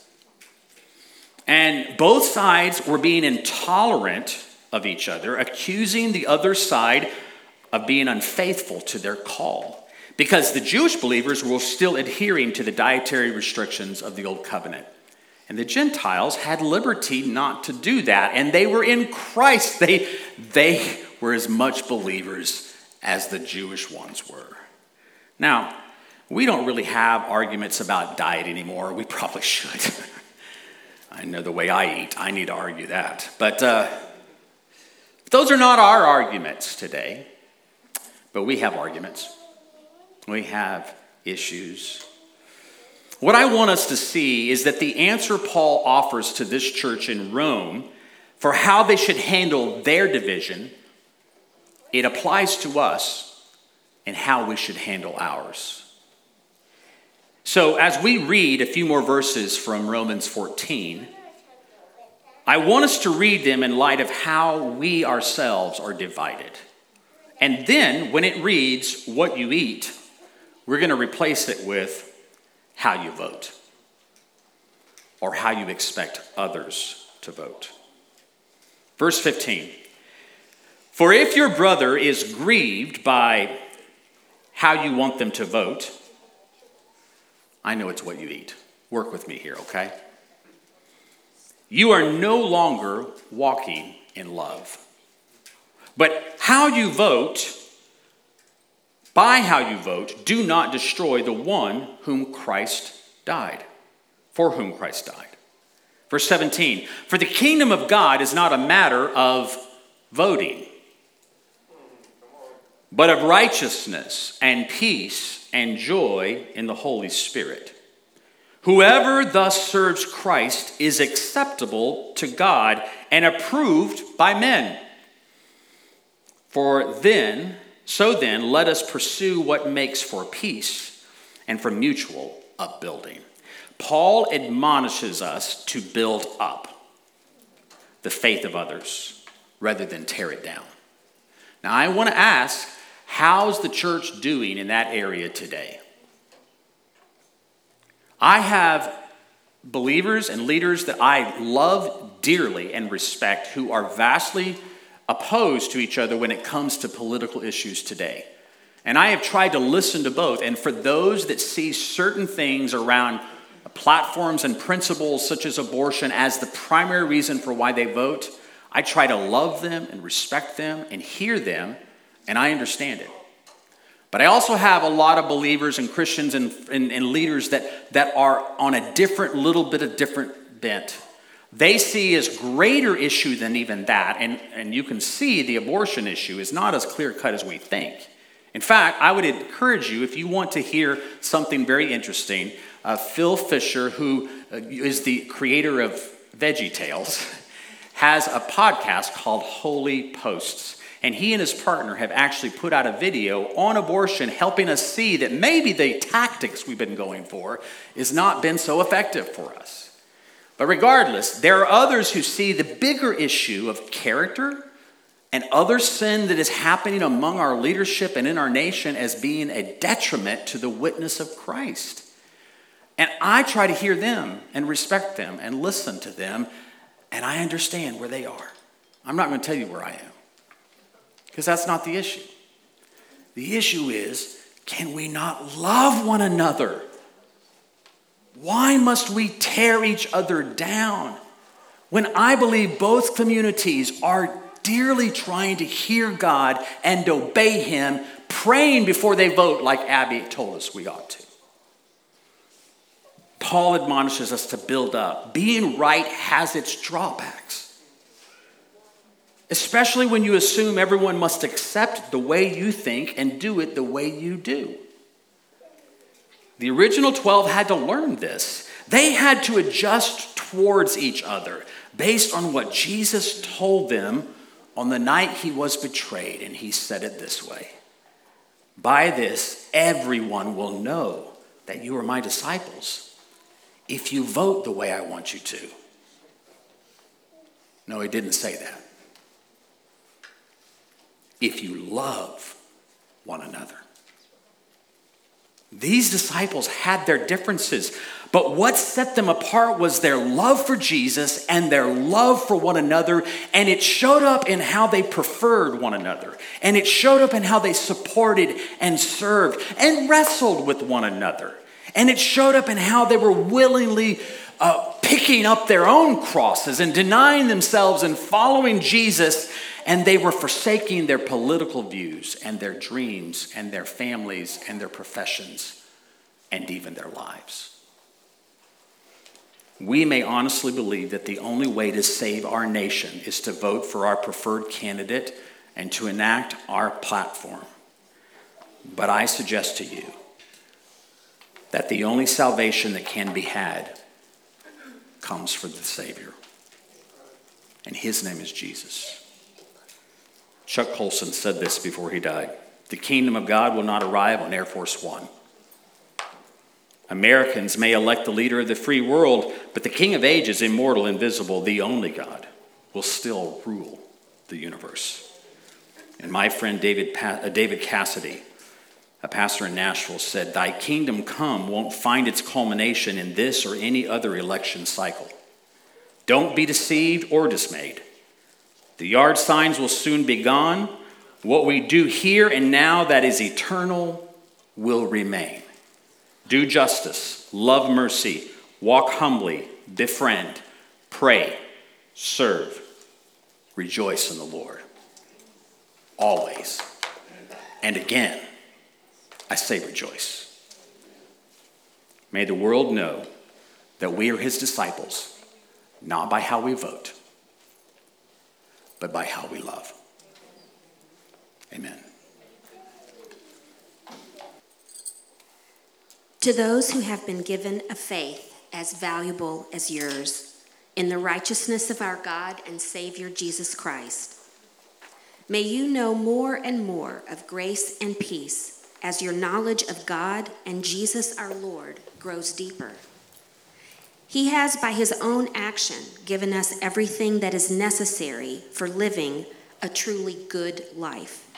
And 1.46 1.96
both 1.96 2.24
sides 2.24 2.86
were 2.86 2.98
being 2.98 3.24
intolerant 3.24 4.44
of 4.72 4.86
each 4.86 5.08
other, 5.08 5.36
accusing 5.36 6.12
the 6.12 6.26
other 6.26 6.54
side 6.54 7.10
of 7.72 7.86
being 7.86 8.08
unfaithful 8.08 8.80
to 8.82 8.98
their 8.98 9.16
call. 9.16 9.87
Because 10.18 10.52
the 10.52 10.60
Jewish 10.60 10.96
believers 10.96 11.42
were 11.44 11.60
still 11.60 11.96
adhering 11.96 12.52
to 12.54 12.64
the 12.64 12.72
dietary 12.72 13.30
restrictions 13.30 14.02
of 14.02 14.16
the 14.16 14.26
Old 14.26 14.44
Covenant. 14.44 14.86
And 15.48 15.56
the 15.56 15.64
Gentiles 15.64 16.36
had 16.36 16.60
liberty 16.60 17.22
not 17.22 17.64
to 17.64 17.72
do 17.72 18.02
that. 18.02 18.32
And 18.34 18.52
they 18.52 18.66
were 18.66 18.84
in 18.84 19.10
Christ. 19.12 19.78
They, 19.78 20.08
they 20.52 20.98
were 21.20 21.32
as 21.32 21.48
much 21.48 21.88
believers 21.88 22.74
as 23.00 23.28
the 23.28 23.38
Jewish 23.38 23.90
ones 23.90 24.28
were. 24.28 24.56
Now, 25.38 25.74
we 26.28 26.46
don't 26.46 26.66
really 26.66 26.82
have 26.82 27.22
arguments 27.22 27.80
about 27.80 28.16
diet 28.16 28.48
anymore. 28.48 28.92
We 28.92 29.04
probably 29.04 29.42
should. 29.42 29.94
I 31.12 31.24
know 31.24 31.42
the 31.42 31.52
way 31.52 31.70
I 31.70 32.02
eat. 32.02 32.20
I 32.20 32.32
need 32.32 32.48
to 32.48 32.54
argue 32.54 32.88
that. 32.88 33.30
But 33.38 33.62
uh, 33.62 33.88
those 35.30 35.52
are 35.52 35.56
not 35.56 35.78
our 35.78 36.04
arguments 36.04 36.74
today. 36.74 37.28
But 38.32 38.42
we 38.42 38.58
have 38.58 38.74
arguments, 38.74 39.37
we 40.28 40.44
have 40.44 40.94
issues. 41.24 42.04
What 43.20 43.34
I 43.34 43.52
want 43.52 43.70
us 43.70 43.88
to 43.88 43.96
see 43.96 44.50
is 44.50 44.64
that 44.64 44.78
the 44.78 44.96
answer 45.08 45.38
Paul 45.38 45.82
offers 45.84 46.34
to 46.34 46.44
this 46.44 46.70
church 46.70 47.08
in 47.08 47.32
Rome 47.32 47.84
for 48.38 48.52
how 48.52 48.84
they 48.84 48.96
should 48.96 49.16
handle 49.16 49.82
their 49.82 50.10
division, 50.10 50.70
it 51.92 52.04
applies 52.04 52.56
to 52.58 52.78
us 52.78 53.44
and 54.06 54.16
how 54.16 54.46
we 54.46 54.56
should 54.56 54.76
handle 54.76 55.16
ours. 55.18 55.84
So, 57.42 57.76
as 57.76 58.00
we 58.02 58.18
read 58.18 58.60
a 58.60 58.66
few 58.66 58.86
more 58.86 59.02
verses 59.02 59.56
from 59.56 59.88
Romans 59.88 60.28
14, 60.28 61.08
I 62.46 62.58
want 62.58 62.84
us 62.84 63.02
to 63.02 63.10
read 63.10 63.44
them 63.44 63.62
in 63.62 63.76
light 63.76 64.00
of 64.00 64.10
how 64.10 64.62
we 64.62 65.04
ourselves 65.04 65.80
are 65.80 65.94
divided. 65.94 66.52
And 67.40 67.66
then, 67.66 68.12
when 68.12 68.24
it 68.24 68.42
reads, 68.42 69.06
what 69.06 69.38
you 69.38 69.50
eat, 69.50 69.92
we're 70.68 70.78
going 70.78 70.90
to 70.90 70.96
replace 70.96 71.48
it 71.48 71.66
with 71.66 72.14
how 72.74 73.02
you 73.02 73.10
vote 73.10 73.54
or 75.18 75.32
how 75.32 75.50
you 75.50 75.66
expect 75.68 76.20
others 76.36 77.06
to 77.22 77.32
vote. 77.32 77.72
Verse 78.98 79.18
15 79.18 79.70
For 80.92 81.10
if 81.14 81.34
your 81.34 81.48
brother 81.48 81.96
is 81.96 82.34
grieved 82.34 83.02
by 83.02 83.58
how 84.52 84.84
you 84.84 84.94
want 84.94 85.18
them 85.18 85.30
to 85.30 85.46
vote, 85.46 85.90
I 87.64 87.74
know 87.74 87.88
it's 87.88 88.04
what 88.04 88.20
you 88.20 88.28
eat. 88.28 88.54
Work 88.90 89.10
with 89.10 89.26
me 89.26 89.38
here, 89.38 89.54
okay? 89.60 89.90
You 91.70 91.92
are 91.92 92.12
no 92.12 92.46
longer 92.46 93.06
walking 93.30 93.94
in 94.14 94.34
love. 94.34 94.84
But 95.96 96.36
how 96.38 96.66
you 96.66 96.90
vote, 96.90 97.57
by 99.14 99.40
how 99.40 99.58
you 99.58 99.76
vote, 99.78 100.24
do 100.24 100.46
not 100.46 100.72
destroy 100.72 101.22
the 101.22 101.32
one 101.32 101.88
whom 102.02 102.32
Christ 102.32 102.94
died, 103.24 103.64
for 104.32 104.52
whom 104.52 104.72
Christ 104.72 105.06
died. 105.06 105.28
Verse 106.10 106.26
17 106.28 106.86
For 107.06 107.18
the 107.18 107.26
kingdom 107.26 107.72
of 107.72 107.88
God 107.88 108.20
is 108.20 108.34
not 108.34 108.52
a 108.52 108.58
matter 108.58 109.08
of 109.08 109.56
voting, 110.12 110.66
but 112.90 113.10
of 113.10 113.22
righteousness 113.22 114.38
and 114.40 114.68
peace 114.68 115.48
and 115.52 115.78
joy 115.78 116.46
in 116.54 116.66
the 116.66 116.74
Holy 116.74 117.08
Spirit. 117.08 117.74
Whoever 118.62 119.24
thus 119.24 119.66
serves 119.66 120.04
Christ 120.04 120.78
is 120.80 121.00
acceptable 121.00 122.12
to 122.16 122.26
God 122.26 122.82
and 123.10 123.24
approved 123.24 124.16
by 124.16 124.38
men. 124.38 124.78
For 126.48 126.94
then, 126.94 127.56
so 127.88 128.12
then, 128.12 128.50
let 128.50 128.68
us 128.68 128.82
pursue 128.82 129.40
what 129.40 129.66
makes 129.66 130.02
for 130.02 130.22
peace 130.22 131.06
and 131.46 131.58
for 131.58 131.70
mutual 131.70 132.38
upbuilding. 132.58 133.20
Paul 133.78 134.28
admonishes 134.30 135.22
us 135.22 135.64
to 135.64 135.80
build 135.80 136.26
up 136.38 136.68
the 138.02 138.10
faith 138.10 138.44
of 138.44 138.54
others 138.54 139.24
rather 139.58 139.86
than 139.86 140.04
tear 140.04 140.30
it 140.30 140.44
down. 140.44 140.66
Now, 141.64 141.72
I 141.72 141.88
want 141.88 142.10
to 142.10 142.16
ask 142.16 142.68
How's 143.06 143.60
the 143.62 143.70
church 143.70 144.20
doing 144.20 144.58
in 144.58 144.66
that 144.66 144.88
area 144.88 145.30
today? 145.30 145.80
I 148.20 148.40
have 148.40 148.94
believers 149.64 150.28
and 150.28 150.42
leaders 150.42 150.84
that 150.84 151.00
I 151.00 151.40
love 151.40 152.20
dearly 152.20 152.74
and 152.74 152.92
respect 152.92 153.46
who 153.46 153.72
are 153.72 153.88
vastly 153.88 154.58
opposed 155.08 155.72
to 155.72 155.78
each 155.78 155.98
other 155.98 156.16
when 156.16 156.30
it 156.30 156.44
comes 156.44 156.78
to 156.78 156.88
political 156.88 157.42
issues 157.42 157.82
today. 157.82 158.26
And 158.84 158.98
I 158.98 159.08
have 159.08 159.22
tried 159.22 159.52
to 159.52 159.58
listen 159.58 160.04
to 160.04 160.10
both. 160.10 160.42
And 160.42 160.58
for 160.58 160.72
those 160.72 161.26
that 161.26 161.40
see 161.40 161.72
certain 161.72 162.26
things 162.26 162.74
around 162.74 163.20
platforms 163.78 164.44
and 164.44 164.58
principles 164.58 165.26
such 165.26 165.46
as 165.46 165.56
abortion 165.56 166.10
as 166.10 166.38
the 166.38 166.46
primary 166.46 167.04
reason 167.04 167.38
for 167.38 167.52
why 167.52 167.70
they 167.70 167.84
vote, 167.84 168.28
I 168.72 168.82
try 168.82 169.06
to 169.06 169.14
love 169.14 169.62
them 169.62 169.86
and 169.90 170.02
respect 170.02 170.56
them 170.56 170.84
and 170.90 171.00
hear 171.00 171.38
them 171.38 171.76
and 172.26 172.36
I 172.36 172.52
understand 172.52 173.00
it. 173.00 173.10
But 174.10 174.20
I 174.20 174.26
also 174.26 174.54
have 174.54 174.82
a 174.82 174.88
lot 174.88 175.18
of 175.18 175.28
believers 175.28 175.78
and 175.78 175.90
Christians 175.90 176.34
and, 176.34 176.52
and, 176.70 176.90
and, 176.90 177.06
leaders 177.06 177.50
that, 177.50 177.92
that 177.92 178.16
are 178.16 178.44
on 178.58 178.74
a 178.74 178.94
different, 178.94 179.34
little 179.34 179.64
bit 179.64 179.82
of 179.82 179.96
different 179.96 180.60
bent. 180.60 181.00
They 181.52 181.78
see 181.78 182.14
as 182.14 182.28
greater 182.36 182.94
issue 182.94 183.36
than 183.36 183.56
even 183.56 183.86
that, 183.86 184.18
and, 184.20 184.38
and 184.54 184.74
you 184.74 184.84
can 184.84 185.00
see 185.00 185.42
the 185.42 185.56
abortion 185.56 186.06
issue 186.06 186.38
is 186.38 186.52
not 186.52 186.74
as 186.74 186.84
clear 186.84 187.12
cut 187.12 187.32
as 187.32 187.44
we 187.44 187.56
think. 187.56 188.06
In 188.54 188.60
fact, 188.60 189.00
I 189.00 189.12
would 189.12 189.24
encourage 189.24 189.90
you, 189.90 190.02
if 190.02 190.16
you 190.16 190.26
want 190.26 190.52
to 190.52 190.60
hear 190.60 190.98
something 191.20 191.64
very 191.64 191.92
interesting, 191.92 192.52
uh, 192.84 192.96
Phil 192.96 193.36
Vischer, 193.36 193.90
who 193.90 194.28
uh, 194.50 194.60
the 194.60 195.24
creator 195.28 195.80
of 195.80 195.92
Veggie 196.36 196.72
Tales, 196.72 197.26
has 197.94 198.26
a 198.26 198.40
podcast 198.40 199.14
called 199.14 199.42
Holy 199.42 200.12
Posts. 200.12 200.76
And 201.02 201.14
he 201.14 201.32
and 201.32 201.40
his 201.40 201.54
partner 201.54 201.94
have 201.94 202.10
actually 202.10 202.50
put 202.50 202.72
out 202.72 202.86
a 202.86 202.92
video 202.92 203.54
on 203.54 203.76
abortion, 203.76 204.28
helping 204.28 204.68
us 204.68 204.84
see 204.84 205.18
that 205.18 205.32
maybe 205.32 205.72
the 205.72 205.98
tactics 205.98 206.66
we've 206.66 206.78
been 206.78 206.96
going 206.96 207.24
for 207.24 207.60
has 207.96 208.12
not 208.12 208.42
been 208.42 208.58
so 208.58 208.80
effective 208.80 209.28
for 209.28 209.54
us. 209.54 209.87
But 210.58 210.66
regardless, 210.66 211.38
there 211.38 211.60
are 211.60 211.70
others 211.70 212.10
who 212.12 212.22
see 212.22 212.52
the 212.52 212.64
bigger 212.64 213.12
issue 213.12 213.70
of 213.70 213.90
character 213.90 214.68
and 215.32 215.44
other 215.52 215.78
sin 215.78 216.28
that 216.28 216.38
is 216.38 216.48
happening 216.48 217.00
among 217.00 217.38
our 217.38 217.56
leadership 217.56 218.16
and 218.16 218.26
in 218.26 218.36
our 218.36 218.50
nation 218.50 218.96
as 218.96 219.14
being 219.14 219.50
a 219.50 219.78
detriment 219.78 220.46
to 220.48 220.58
the 220.58 220.68
witness 220.68 221.20
of 221.20 221.34
Christ. 221.36 222.04
And 222.98 223.08
I 223.20 223.44
try 223.44 223.68
to 223.68 223.72
hear 223.72 223.94
them 223.94 224.40
and 224.52 224.68
respect 224.68 225.16
them 225.16 225.38
and 225.40 225.62
listen 225.62 226.00
to 226.00 226.10
them, 226.10 226.48
and 227.12 227.24
I 227.24 227.38
understand 227.38 228.00
where 228.00 228.08
they 228.08 228.26
are. 228.26 228.52
I'm 229.04 229.14
not 229.14 229.28
going 229.28 229.40
to 229.40 229.46
tell 229.46 229.54
you 229.54 229.66
where 229.66 229.84
I 229.84 229.92
am, 229.92 230.12
because 231.26 231.44
that's 231.44 231.68
not 231.68 231.84
the 231.84 231.96
issue. 231.96 232.26
The 233.34 233.56
issue 233.56 233.90
is 233.90 234.42
can 234.66 234.92
we 234.92 235.06
not 235.06 235.56
love 235.56 236.04
one 236.04 236.20
another? 236.20 236.82
Why 238.40 238.76
must 238.76 239.10
we 239.10 239.28
tear 239.28 239.84
each 239.84 240.12
other 240.12 240.42
down? 240.42 241.16
When 241.90 242.06
I 242.14 242.36
believe 242.36 242.78
both 242.78 243.16
communities 243.16 244.02
are 244.02 244.38
dearly 244.62 245.10
trying 245.10 245.56
to 245.56 245.64
hear 245.64 246.12
God 246.12 246.64
and 246.84 247.08
obey 247.08 247.62
Him, 247.62 248.00
praying 248.28 248.84
before 248.84 249.16
they 249.16 249.34
vote, 249.34 249.62
like 249.62 249.80
Abby 249.80 250.20
told 250.28 250.56
us 250.56 250.74
we 250.74 250.86
ought 250.86 251.10
to. 251.10 251.22
Paul 253.40 253.76
admonishes 253.76 254.32
us 254.32 254.46
to 254.46 254.58
build 254.58 254.94
up. 254.94 255.32
Being 255.32 255.78
right 255.78 256.06
has 256.06 256.54
its 256.54 256.80
drawbacks, 256.80 257.80
especially 259.50 260.06
when 260.06 260.22
you 260.22 260.34
assume 260.34 260.78
everyone 260.78 261.18
must 261.18 261.44
accept 261.44 262.10
the 262.10 262.18
way 262.18 262.56
you 262.56 262.72
think 262.72 263.14
and 263.16 263.40
do 263.40 263.60
it 263.60 263.74
the 263.74 263.82
way 263.82 264.08
you 264.08 264.36
do. 264.36 264.76
The 266.58 266.70
original 266.70 267.12
12 267.12 267.50
had 267.50 267.68
to 267.68 267.74
learn 267.76 268.16
this. 268.16 268.68
They 268.88 269.12
had 269.12 269.42
to 269.44 269.58
adjust 269.58 270.36
towards 270.36 270.98
each 270.98 271.22
other 271.22 271.64
based 271.96 272.34
on 272.34 272.52
what 272.52 272.72
Jesus 272.72 273.40
told 273.42 273.90
them 273.90 274.26
on 274.76 274.88
the 274.88 274.98
night 274.98 275.30
he 275.30 275.50
was 275.50 275.76
betrayed, 275.76 276.40
and 276.40 276.54
he 276.54 276.70
said 276.70 277.02
it 277.02 277.18
this 277.18 277.46
way 277.46 277.68
By 278.76 279.10
this, 279.10 279.68
everyone 279.74 280.56
will 280.56 280.78
know 280.78 281.32
that 281.66 281.84
you 281.84 281.96
are 281.96 282.02
my 282.02 282.20
disciples 282.20 283.14
if 283.88 284.12
you 284.12 284.24
vote 284.24 284.64
the 284.64 284.70
way 284.70 284.92
I 284.92 285.00
want 285.00 285.34
you 285.34 285.40
to. 285.40 285.68
No, 287.86 288.00
he 288.00 288.08
didn't 288.08 288.32
say 288.32 288.54
that. 288.56 288.82
If 291.40 291.62
you 291.62 291.74
love 291.74 292.56
one 293.24 293.40
another. 293.40 293.76
These 295.70 296.10
disciples 296.10 296.66
had 296.66 297.04
their 297.06 297.26
differences, 297.26 297.96
but 298.32 298.56
what 298.56 298.76
set 298.76 299.16
them 299.16 299.28
apart 299.28 299.78
was 299.78 300.00
their 300.00 300.16
love 300.16 300.66
for 300.66 300.76
Jesus 300.76 301.46
and 301.46 301.70
their 301.70 301.86
love 301.86 302.42
for 302.42 302.56
one 302.56 302.76
another, 302.76 303.22
and 303.52 303.68
it 303.68 303.82
showed 303.82 304.22
up 304.22 304.48
in 304.48 304.60
how 304.60 304.86
they 304.86 305.02
preferred 305.02 305.80
one 305.80 305.94
another, 305.94 306.36
and 306.62 306.76
it 306.76 306.86
showed 306.86 307.20
up 307.20 307.34
in 307.34 307.42
how 307.42 307.58
they 307.58 307.74
supported 307.74 308.56
and 308.80 308.98
served 308.98 309.62
and 309.78 310.08
wrestled 310.08 310.66
with 310.66 310.82
one 310.82 311.04
another, 311.04 311.54
and 311.94 312.08
it 312.08 312.18
showed 312.18 312.54
up 312.54 312.68
in 312.68 312.78
how 312.78 313.04
they 313.04 313.16
were 313.18 313.32
willingly 313.32 314.20
uh, 314.60 314.92
picking 315.02 315.46
up 315.46 315.68
their 315.68 315.86
own 315.86 316.22
crosses 316.22 316.80
and 316.80 316.92
denying 316.92 317.48
themselves 317.48 318.02
and 318.02 318.16
following 318.16 318.80
Jesus 318.80 319.52
and 319.86 320.04
they 320.04 320.18
were 320.18 320.32
forsaking 320.32 321.06
their 321.06 321.18
political 321.18 321.82
views 321.82 322.36
and 322.44 322.60
their 322.60 322.74
dreams 322.74 323.52
and 323.54 323.72
their 323.72 323.84
families 323.84 324.60
and 324.68 324.80
their 324.80 324.88
professions 324.88 325.84
and 326.50 326.70
even 326.70 326.94
their 326.94 327.08
lives. 327.08 327.78
We 329.80 330.04
may 330.04 330.22
honestly 330.22 330.72
believe 330.72 331.10
that 331.10 331.26
the 331.26 331.38
only 331.38 331.68
way 331.68 331.90
to 331.92 332.02
save 332.02 332.44
our 332.44 332.66
nation 332.66 333.20
is 333.24 333.40
to 333.42 333.52
vote 333.52 333.86
for 333.86 334.06
our 334.06 334.16
preferred 334.16 334.68
candidate 334.70 335.34
and 335.76 335.92
to 335.92 336.08
enact 336.08 336.56
our 336.68 336.90
platform. 336.90 337.64
But 338.96 339.10
I 339.10 339.26
suggest 339.26 339.76
to 339.78 339.84
you 339.84 340.04
that 341.70 341.88
the 341.88 342.04
only 342.04 342.26
salvation 342.26 342.94
that 342.94 343.06
can 343.06 343.32
be 343.32 343.42
had 343.42 344.00
comes 345.20 345.52
from 345.52 345.70
the 345.70 345.76
Savior. 345.76 346.32
And 347.86 347.94
his 347.94 348.24
name 348.24 348.40
is 348.40 348.50
Jesus. 348.50 349.24
Chuck 350.68 350.92
Colson 350.92 351.32
said 351.32 351.60
this 351.60 351.78
before 351.78 352.10
he 352.10 352.20
died 352.20 352.50
The 352.90 352.96
kingdom 352.98 353.36
of 353.36 353.46
God 353.46 353.74
will 353.74 353.82
not 353.82 354.02
arrive 354.02 354.42
on 354.42 354.52
Air 354.52 354.66
Force 354.66 355.02
One. 355.02 355.26
Americans 357.08 357.78
may 357.78 357.92
elect 357.92 358.26
the 358.26 358.32
leader 358.32 358.60
of 358.60 358.68
the 358.68 358.74
free 358.74 359.00
world, 359.00 359.50
but 359.72 359.82
the 359.82 359.88
King 359.88 360.14
of 360.14 360.24
Ages, 360.24 360.60
immortal, 360.60 361.06
invisible, 361.06 361.62
the 361.62 361.80
only 361.80 362.10
God, 362.10 362.46
will 362.92 363.02
still 363.02 363.62
rule 363.64 363.98
the 364.48 364.58
universe. 364.58 365.24
And 366.20 366.30
my 366.30 366.50
friend 366.50 366.78
David, 366.78 367.16
uh, 367.16 367.48
David 367.48 367.80
Cassidy, 367.80 368.42
a 369.22 369.28
pastor 369.28 369.64
in 369.64 369.74
Nashville, 369.74 370.18
said, 370.18 370.52
Thy 370.52 370.70
kingdom 370.70 371.22
come 371.22 371.68
won't 371.68 371.94
find 371.94 372.28
its 372.28 372.42
culmination 372.42 373.16
in 373.16 373.32
this 373.32 373.64
or 373.64 373.74
any 373.74 374.06
other 374.06 374.36
election 374.36 374.84
cycle. 374.84 375.28
Don't 376.26 376.54
be 376.54 376.66
deceived 376.66 377.32
or 377.32 377.48
dismayed. 377.48 378.02
The 378.98 379.06
yard 379.06 379.38
signs 379.38 379.78
will 379.78 379.88
soon 379.88 380.24
be 380.24 380.42
gone. 380.42 380.88
What 381.42 381.64
we 381.64 381.80
do 381.80 382.04
here 382.04 382.48
and 382.48 382.70
now 382.70 383.04
that 383.04 383.24
is 383.24 383.40
eternal 383.40 384.34
will 384.76 385.06
remain. 385.06 385.62
Do 386.48 386.66
justice, 386.66 387.48
love 387.52 387.90
mercy, 387.90 388.50
walk 388.80 389.10
humbly, 389.10 389.68
befriend, 389.92 390.60
pray, 391.10 391.56
serve, 392.14 392.80
rejoice 393.76 394.32
in 394.32 394.38
the 394.38 394.44
Lord. 394.44 394.80
Always. 396.16 396.82
And 397.82 397.96
again, 397.96 398.40
I 399.48 399.54
say 399.54 399.84
rejoice. 399.84 400.44
May 402.32 402.44
the 402.44 402.54
world 402.54 402.92
know 402.92 403.26
that 404.00 404.12
we 404.12 404.30
are 404.32 404.36
his 404.36 404.58
disciples, 404.58 405.40
not 406.02 406.28
by 406.28 406.40
how 406.40 406.60
we 406.60 406.74
vote 406.74 407.17
but 409.00 409.12
by 409.12 409.24
how 409.24 409.46
we 409.46 409.58
love. 409.58 409.92
Amen. 411.72 411.98
To 416.40 416.52
those 416.52 416.92
who 416.92 417.00
have 417.00 417.26
been 417.26 417.42
given 417.42 417.82
a 417.90 417.94
faith 417.94 418.54
as 418.72 418.94
valuable 418.94 419.66
as 419.72 419.90
yours 419.90 420.64
in 420.96 421.08
the 421.08 421.18
righteousness 421.18 421.90
of 421.90 422.00
our 422.00 422.16
God 422.16 422.62
and 422.66 422.80
Savior 422.80 423.28
Jesus 423.28 423.74
Christ, 423.74 424.36
may 425.48 425.60
you 425.60 425.88
know 425.88 426.14
more 426.14 426.54
and 426.54 426.84
more 426.84 427.22
of 427.30 427.46
grace 427.46 427.98
and 428.00 428.18
peace 428.18 428.86
as 429.02 429.22
your 429.22 429.32
knowledge 429.32 429.82
of 429.82 430.06
God 430.06 430.50
and 430.66 430.84
Jesus 430.84 431.36
our 431.38 431.54
Lord 431.54 432.00
grows 432.18 432.52
deeper. 432.52 432.92
He 434.28 434.50
has, 434.50 434.76
by 434.76 434.92
his 434.92 435.12
own 435.22 435.48
action, 435.54 435.96
given 436.26 436.52
us 436.52 436.78
everything 436.82 437.40
that 437.40 437.54
is 437.54 437.70
necessary 437.70 438.62
for 438.72 438.86
living 438.86 439.46
a 439.80 439.88
truly 439.88 440.36
good 440.50 440.84
life, 440.94 441.48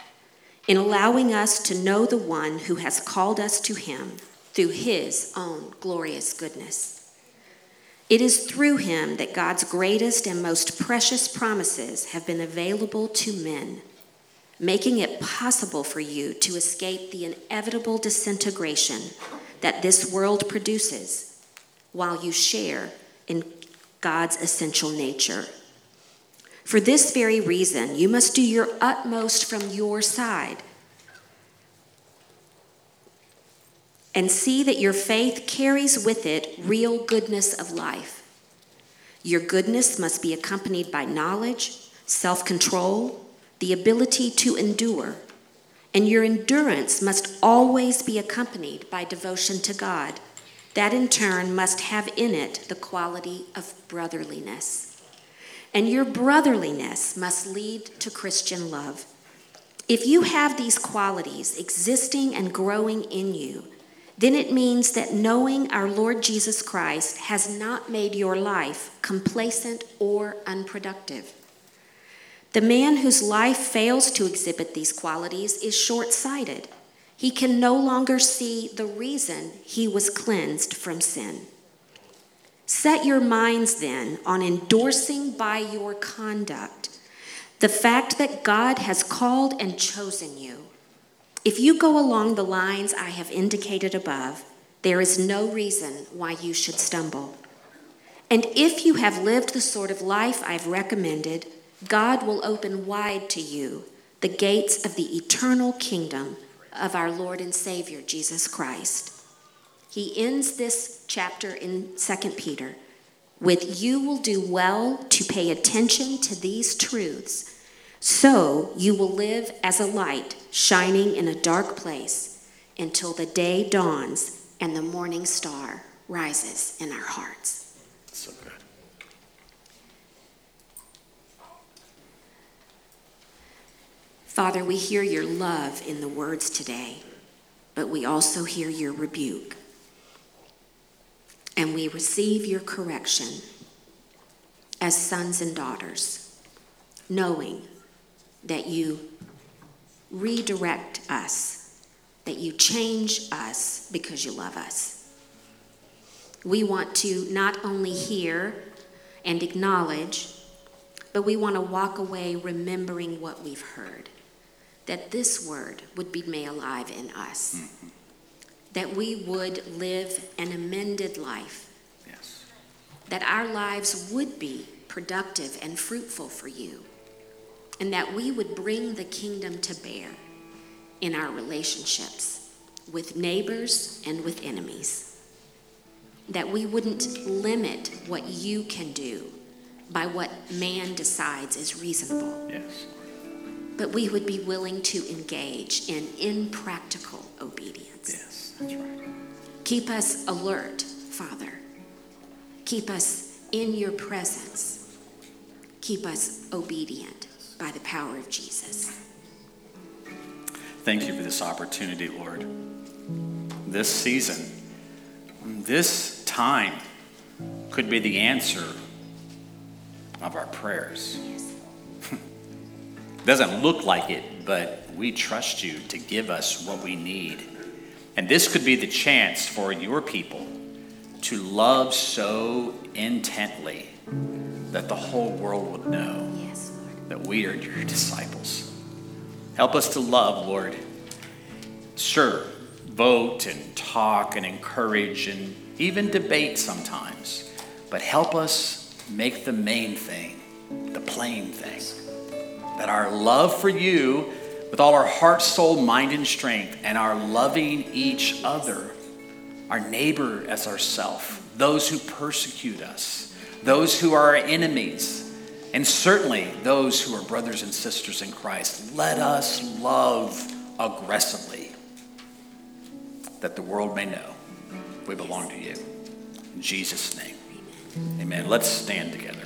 in 0.68 0.76
allowing 0.76 1.35
us 1.35 1.59
to 1.64 1.74
know 1.74 2.06
the 2.06 2.16
one 2.16 2.61
who 2.61 2.76
has 2.76 3.00
called 3.00 3.40
us 3.40 3.61
to 3.62 3.74
him 3.74 4.18
through 4.52 4.68
his 4.68 5.33
own 5.37 5.74
glorious 5.80 6.33
goodness. 6.33 7.12
It 8.09 8.20
is 8.20 8.46
through 8.46 8.76
him 8.76 9.16
that 9.16 9.35
God's 9.35 9.64
greatest 9.64 10.28
and 10.28 10.40
most 10.40 10.78
precious 10.78 11.26
promises 11.26 12.12
have 12.12 12.24
been 12.24 12.40
available 12.40 13.09
to 13.09 13.33
men, 13.33 13.83
making 14.61 14.98
it 14.98 15.20
possible 15.20 15.83
for 15.83 15.98
you 15.98 16.35
to 16.35 16.54
escape 16.54 17.11
the 17.11 17.24
inevitable 17.24 17.98
disintegration 17.98 19.00
that 19.61 19.83
this 19.83 20.12
world 20.12 20.48
produces 20.48 21.29
while 21.92 22.24
you 22.24 22.33
share 22.33 22.90
in 23.26 23.44
God's 24.00 24.37
essential 24.37 24.90
nature. 24.90 25.46
For 26.64 26.81
this 26.81 27.12
very 27.12 27.40
reason, 27.40 27.96
you 27.96 28.09
must 28.09 28.35
do 28.35 28.42
your 28.42 28.68
utmost 28.81 29.44
from 29.44 29.70
your 29.70 30.00
side 30.00 30.59
and 34.14 34.31
see 34.31 34.62
that 34.62 34.79
your 34.79 34.92
faith 34.92 35.44
carries 35.46 36.05
with 36.05 36.26
it 36.26 36.55
real 36.59 37.05
goodness 37.05 37.59
of 37.59 37.70
life. 37.70 38.22
Your 39.22 39.40
goodness 39.40 39.98
must 39.98 40.22
be 40.22 40.33
accompanied 40.33 40.90
by 40.90 41.05
knowledge, 41.05 41.90
self 42.07 42.44
control, 42.44 43.24
the 43.59 43.72
ability 43.72 44.31
to 44.31 44.57
endure, 44.57 45.16
And 45.92 46.09
your 46.09 46.22
endurance 46.22 47.03
must 47.03 47.37
always 47.42 48.03
be 48.03 48.16
accompanied 48.18 48.88
by 48.90 49.05
devotion 49.05 49.59
to 49.62 49.74
God. 49.74 50.20
That 50.74 50.94
in 50.94 51.09
turn 51.09 51.54
must 51.54 51.80
have 51.80 52.09
in 52.16 52.35
it 52.35 52.66
the 52.68 52.74
quality 52.74 53.46
of 53.56 53.74
brotherliness. 53.88 55.02
And 55.74 55.88
your 55.88 56.04
brotherliness 56.04 57.16
must 57.16 57.46
lead 57.46 57.87
to 58.00 58.11
Christian 58.11 58.70
love. 58.70 59.06
If 59.88 60.06
you 60.06 60.22
have 60.22 60.56
these 60.56 60.78
qualities 60.78 61.59
existing 61.59 62.35
and 62.35 62.52
growing 62.52 63.02
in 63.04 63.35
you, 63.35 63.64
then 64.16 64.35
it 64.35 64.52
means 64.52 64.92
that 64.92 65.14
knowing 65.14 65.72
our 65.72 65.88
Lord 65.88 66.22
Jesus 66.22 66.61
Christ 66.61 67.16
has 67.16 67.59
not 67.59 67.90
made 67.90 68.14
your 68.14 68.37
life 68.37 68.96
complacent 69.00 69.83
or 69.98 70.37
unproductive. 70.46 71.33
The 72.52 72.61
man 72.61 72.98
whose 72.98 73.22
life 73.22 73.56
fails 73.56 74.11
to 74.12 74.26
exhibit 74.26 74.74
these 74.74 74.92
qualities 74.92 75.56
is 75.62 75.74
short 75.74 76.12
sighted. 76.12 76.68
He 77.20 77.30
can 77.30 77.61
no 77.61 77.76
longer 77.76 78.18
see 78.18 78.70
the 78.74 78.87
reason 78.87 79.50
he 79.62 79.87
was 79.87 80.09
cleansed 80.09 80.72
from 80.72 81.02
sin. 81.02 81.42
Set 82.64 83.04
your 83.04 83.20
minds 83.20 83.78
then 83.78 84.18
on 84.24 84.40
endorsing 84.40 85.37
by 85.37 85.59
your 85.59 85.92
conduct 85.92 86.88
the 87.59 87.68
fact 87.68 88.16
that 88.16 88.42
God 88.42 88.78
has 88.78 89.02
called 89.02 89.61
and 89.61 89.78
chosen 89.78 90.38
you 90.38 90.70
if 91.44 91.61
you 91.61 91.78
go 91.78 91.98
along 91.98 92.35
the 92.37 92.44
lines 92.44 92.94
I 92.94 93.11
have 93.11 93.30
indicated 93.30 93.94
above, 93.94 94.44
there 94.80 95.00
is 95.00 95.18
no 95.18 95.46
reason 95.48 96.06
why 96.12 96.33
you 96.33 96.54
should 96.54 96.76
stumble. 96.78 97.37
And 98.30 98.46
if 98.54 98.87
you 98.87 98.94
have 98.94 99.22
lived 99.22 99.52
the 99.52 99.61
sort 99.61 99.90
of 99.90 100.00
life 100.00 100.42
I've 100.44 100.66
recommended, 100.66 101.46
God 101.87 102.26
will 102.26 102.44
open 102.44 102.87
wide 102.87 103.28
to 103.30 103.40
you 103.42 103.85
the 104.22 104.28
gates 104.28 104.85
of 104.85 104.96
the 104.96 105.16
eternal 105.16 105.72
kingdom 105.74 106.37
of 106.78 106.94
our 106.94 107.11
Lord 107.11 107.40
and 107.40 107.54
Savior, 107.54 108.02
Jesus 108.02 108.48
Christ. 108.48 109.12
He 109.90 110.12
ends 110.16 110.56
this 110.56 111.04
chapter 111.09 111.52
in 111.52 111.90
2 111.96 112.30
Peter 112.30 112.76
with 113.40 113.83
You 113.83 114.00
will 114.00 114.18
do 114.18 114.40
well 114.40 114.98
to 115.09 115.24
pay 115.24 115.50
attention 115.50 116.18
to 116.18 116.40
these 116.40 116.76
truths 116.76 117.56
so 118.00 118.72
you 118.76 118.94
will 118.94 119.11
live 119.11 119.52
as 119.62 119.78
a 119.80 119.87
light 119.87 120.37
shining 120.50 121.14
in 121.14 121.28
a 121.28 121.35
dark 121.35 121.76
place 121.76 122.48
until 122.78 123.12
the 123.12 123.26
day 123.26 123.68
dawns 123.68 124.46
and 124.61 124.74
the 124.74 124.83
morning 124.83 125.26
star 125.26 125.85
rises 126.09 126.76
in 126.80 126.92
our 126.92 127.04
hearts. 127.04 127.78
So 128.12 128.33
good. 128.42 128.52
Father, 134.30 134.64
we 134.64 134.76
hear 134.76 135.02
your 135.02 135.24
love 135.24 135.82
in 135.88 136.00
the 136.00 136.06
words 136.06 136.50
today, 136.50 136.98
but 137.74 137.88
we 137.88 138.04
also 138.04 138.44
hear 138.44 138.70
your 138.70 138.92
rebuke. 138.92 139.56
And 141.56 141.74
we 141.74 141.88
receive 141.88 142.46
your 142.46 142.60
correction 142.60 143.42
as 144.80 144.96
sons 144.96 145.40
and 145.40 145.54
daughters, 145.54 146.40
knowing 147.08 147.62
that 148.44 148.68
you 148.68 149.00
redirect 150.12 151.00
us, 151.10 151.82
that 152.24 152.38
you 152.38 152.52
change 152.52 153.22
us 153.32 153.90
because 153.90 154.24
you 154.24 154.30
love 154.30 154.56
us. 154.56 155.12
We 156.44 156.62
want 156.62 156.94
to 156.96 157.26
not 157.30 157.64
only 157.64 157.92
hear 157.92 158.54
and 159.24 159.42
acknowledge, 159.42 160.36
but 161.12 161.22
we 161.22 161.34
want 161.34 161.56
to 161.56 161.60
walk 161.60 161.98
away 161.98 162.36
remembering 162.36 163.20
what 163.20 163.42
we've 163.42 163.60
heard. 163.60 164.08
That 164.86 165.10
this 165.10 165.46
word 165.46 165.82
would 165.96 166.12
be 166.12 166.22
made 166.22 166.46
alive 166.46 166.90
in 166.90 167.10
us. 167.10 167.54
Mm-hmm. 167.56 167.88
That 168.72 168.94
we 168.94 169.24
would 169.24 169.66
live 169.66 170.28
an 170.38 170.52
amended 170.52 171.16
life. 171.16 171.70
Yes. 172.06 172.44
That 173.08 173.22
our 173.22 173.46
lives 173.46 174.10
would 174.12 174.38
be 174.38 174.66
productive 174.88 175.58
and 175.62 175.78
fruitful 175.78 176.28
for 176.28 176.48
you 176.48 176.84
and 177.80 177.92
that 177.94 178.12
we 178.12 178.30
would 178.30 178.54
bring 178.54 178.94
the 178.94 179.04
kingdom 179.04 179.58
to 179.58 179.74
bear 179.82 180.08
in 181.00 181.14
our 181.14 181.30
relationships 181.30 182.50
with 182.92 183.16
neighbors 183.16 184.02
and 184.06 184.22
with 184.22 184.44
enemies. 184.44 185.18
That 186.28 186.48
we 186.48 186.66
wouldn't 186.66 187.26
limit 187.26 187.90
what 188.06 188.24
you 188.24 188.64
can 188.64 188.92
do 188.92 189.32
by 189.90 190.06
what 190.06 190.30
man 190.52 190.94
decides 190.94 191.56
is 191.56 191.80
reasonable. 191.80 192.48
Yes. 192.50 192.86
But 193.80 193.92
we 193.92 194.10
would 194.10 194.26
be 194.26 194.40
willing 194.40 194.82
to 194.82 195.10
engage 195.10 195.88
in 195.88 196.06
impractical 196.20 197.24
obedience. 197.40 198.10
Yes, 198.10 198.54
that's 198.60 198.74
right. 198.74 199.08
Keep 199.64 199.88
us 199.88 200.28
alert, 200.28 200.82
Father. 200.82 201.50
Keep 202.66 202.90
us 202.90 203.38
in 203.52 203.72
your 203.72 203.92
presence. 203.92 204.98
Keep 205.80 206.04
us 206.04 206.46
obedient 206.52 207.26
by 207.58 207.70
the 207.70 207.80
power 207.80 208.18
of 208.18 208.28
Jesus. 208.28 209.00
Thank 210.84 211.06
you 211.06 211.16
for 211.16 211.22
this 211.22 211.40
opportunity, 211.40 212.08
Lord. 212.08 212.44
This 213.66 213.88
season, 213.88 214.44
this 215.42 216.22
time 216.26 216.74
could 217.70 217.88
be 217.88 217.98
the 217.98 218.18
answer 218.18 218.74
of 220.20 220.36
our 220.36 220.48
prayers. 220.48 221.18
Yes. 221.22 221.54
Doesn't 223.24 223.62
look 223.62 223.85
like 223.85 224.11
it, 224.11 224.44
but 224.44 224.87
we 224.96 225.12
trust 225.12 225.62
you 225.62 225.78
to 225.88 225.98
give 225.98 226.30
us 226.30 226.66
what 226.66 226.83
we 226.83 226.96
need. 226.96 227.42
And 228.16 228.28
this 228.28 228.52
could 228.52 228.64
be 228.64 228.76
the 228.76 228.87
chance 228.87 229.46
for 229.46 229.72
your 229.72 230.02
people 230.02 230.46
to 231.22 231.42
love 231.42 231.94
so 231.94 232.74
intently 232.94 233.88
that 234.72 234.88
the 234.88 234.96
whole 234.96 235.33
world 235.33 235.70
would 235.72 235.87
know 235.87 236.30
that 237.11 237.26
we 237.26 237.44
are 237.44 237.54
your 237.54 237.85
disciples. 237.85 238.72
Help 239.56 239.74
us 239.74 239.92
to 239.92 240.00
love, 240.00 240.46
Lord. 240.46 240.76
Sure, 241.96 242.44
vote 242.87 243.46
and 243.46 243.76
talk 243.76 244.37
and 244.37 244.46
encourage 244.46 245.26
and 245.26 245.54
even 245.78 246.09
debate 246.09 246.59
sometimes, 246.59 247.50
but 247.90 248.00
help 248.00 248.35
us 248.35 248.94
make 249.11 249.44
the 249.44 249.52
main 249.52 249.96
thing, 249.96 250.40
the 250.92 251.00
plain 251.00 251.52
thing. 251.52 251.99
That 252.80 252.88
our 252.88 253.10
love 253.10 253.54
for 253.54 253.68
you, 253.68 254.32
with 254.70 254.80
all 254.80 254.94
our 254.94 255.06
heart, 255.06 255.42
soul, 255.42 255.82
mind, 255.82 256.12
and 256.12 256.26
strength, 256.26 256.78
and 256.82 256.96
our 256.96 257.14
loving 257.14 257.84
each 257.92 258.40
other, 258.42 258.92
our 259.68 259.80
neighbor 259.80 260.46
as 260.48 260.66
ourself, 260.66 261.46
those 261.58 261.90
who 261.90 261.98
persecute 261.98 262.80
us, 262.80 263.36
those 263.62 264.00
who 264.00 264.14
are 264.14 264.28
our 264.28 264.36
enemies, 264.36 265.30
and 265.74 265.86
certainly 265.86 266.50
those 266.62 267.02
who 267.02 267.14
are 267.14 267.22
brothers 267.24 267.62
and 267.62 267.74
sisters 267.74 268.22
in 268.22 268.32
Christ. 268.32 268.96
Let 268.96 269.18
us 269.18 269.62
love 269.78 270.42
aggressively 270.78 271.72
that 273.42 273.56
the 273.56 273.62
world 273.62 273.94
may 273.94 274.06
know 274.06 274.34
we 275.06 275.14
belong 275.14 275.50
to 275.50 275.58
you. 275.58 275.74
In 276.54 276.62
Jesus' 276.62 277.14
name, 277.14 277.36
amen. 278.18 278.48
Let's 278.48 278.68
stand 278.68 279.12
together. 279.12 279.39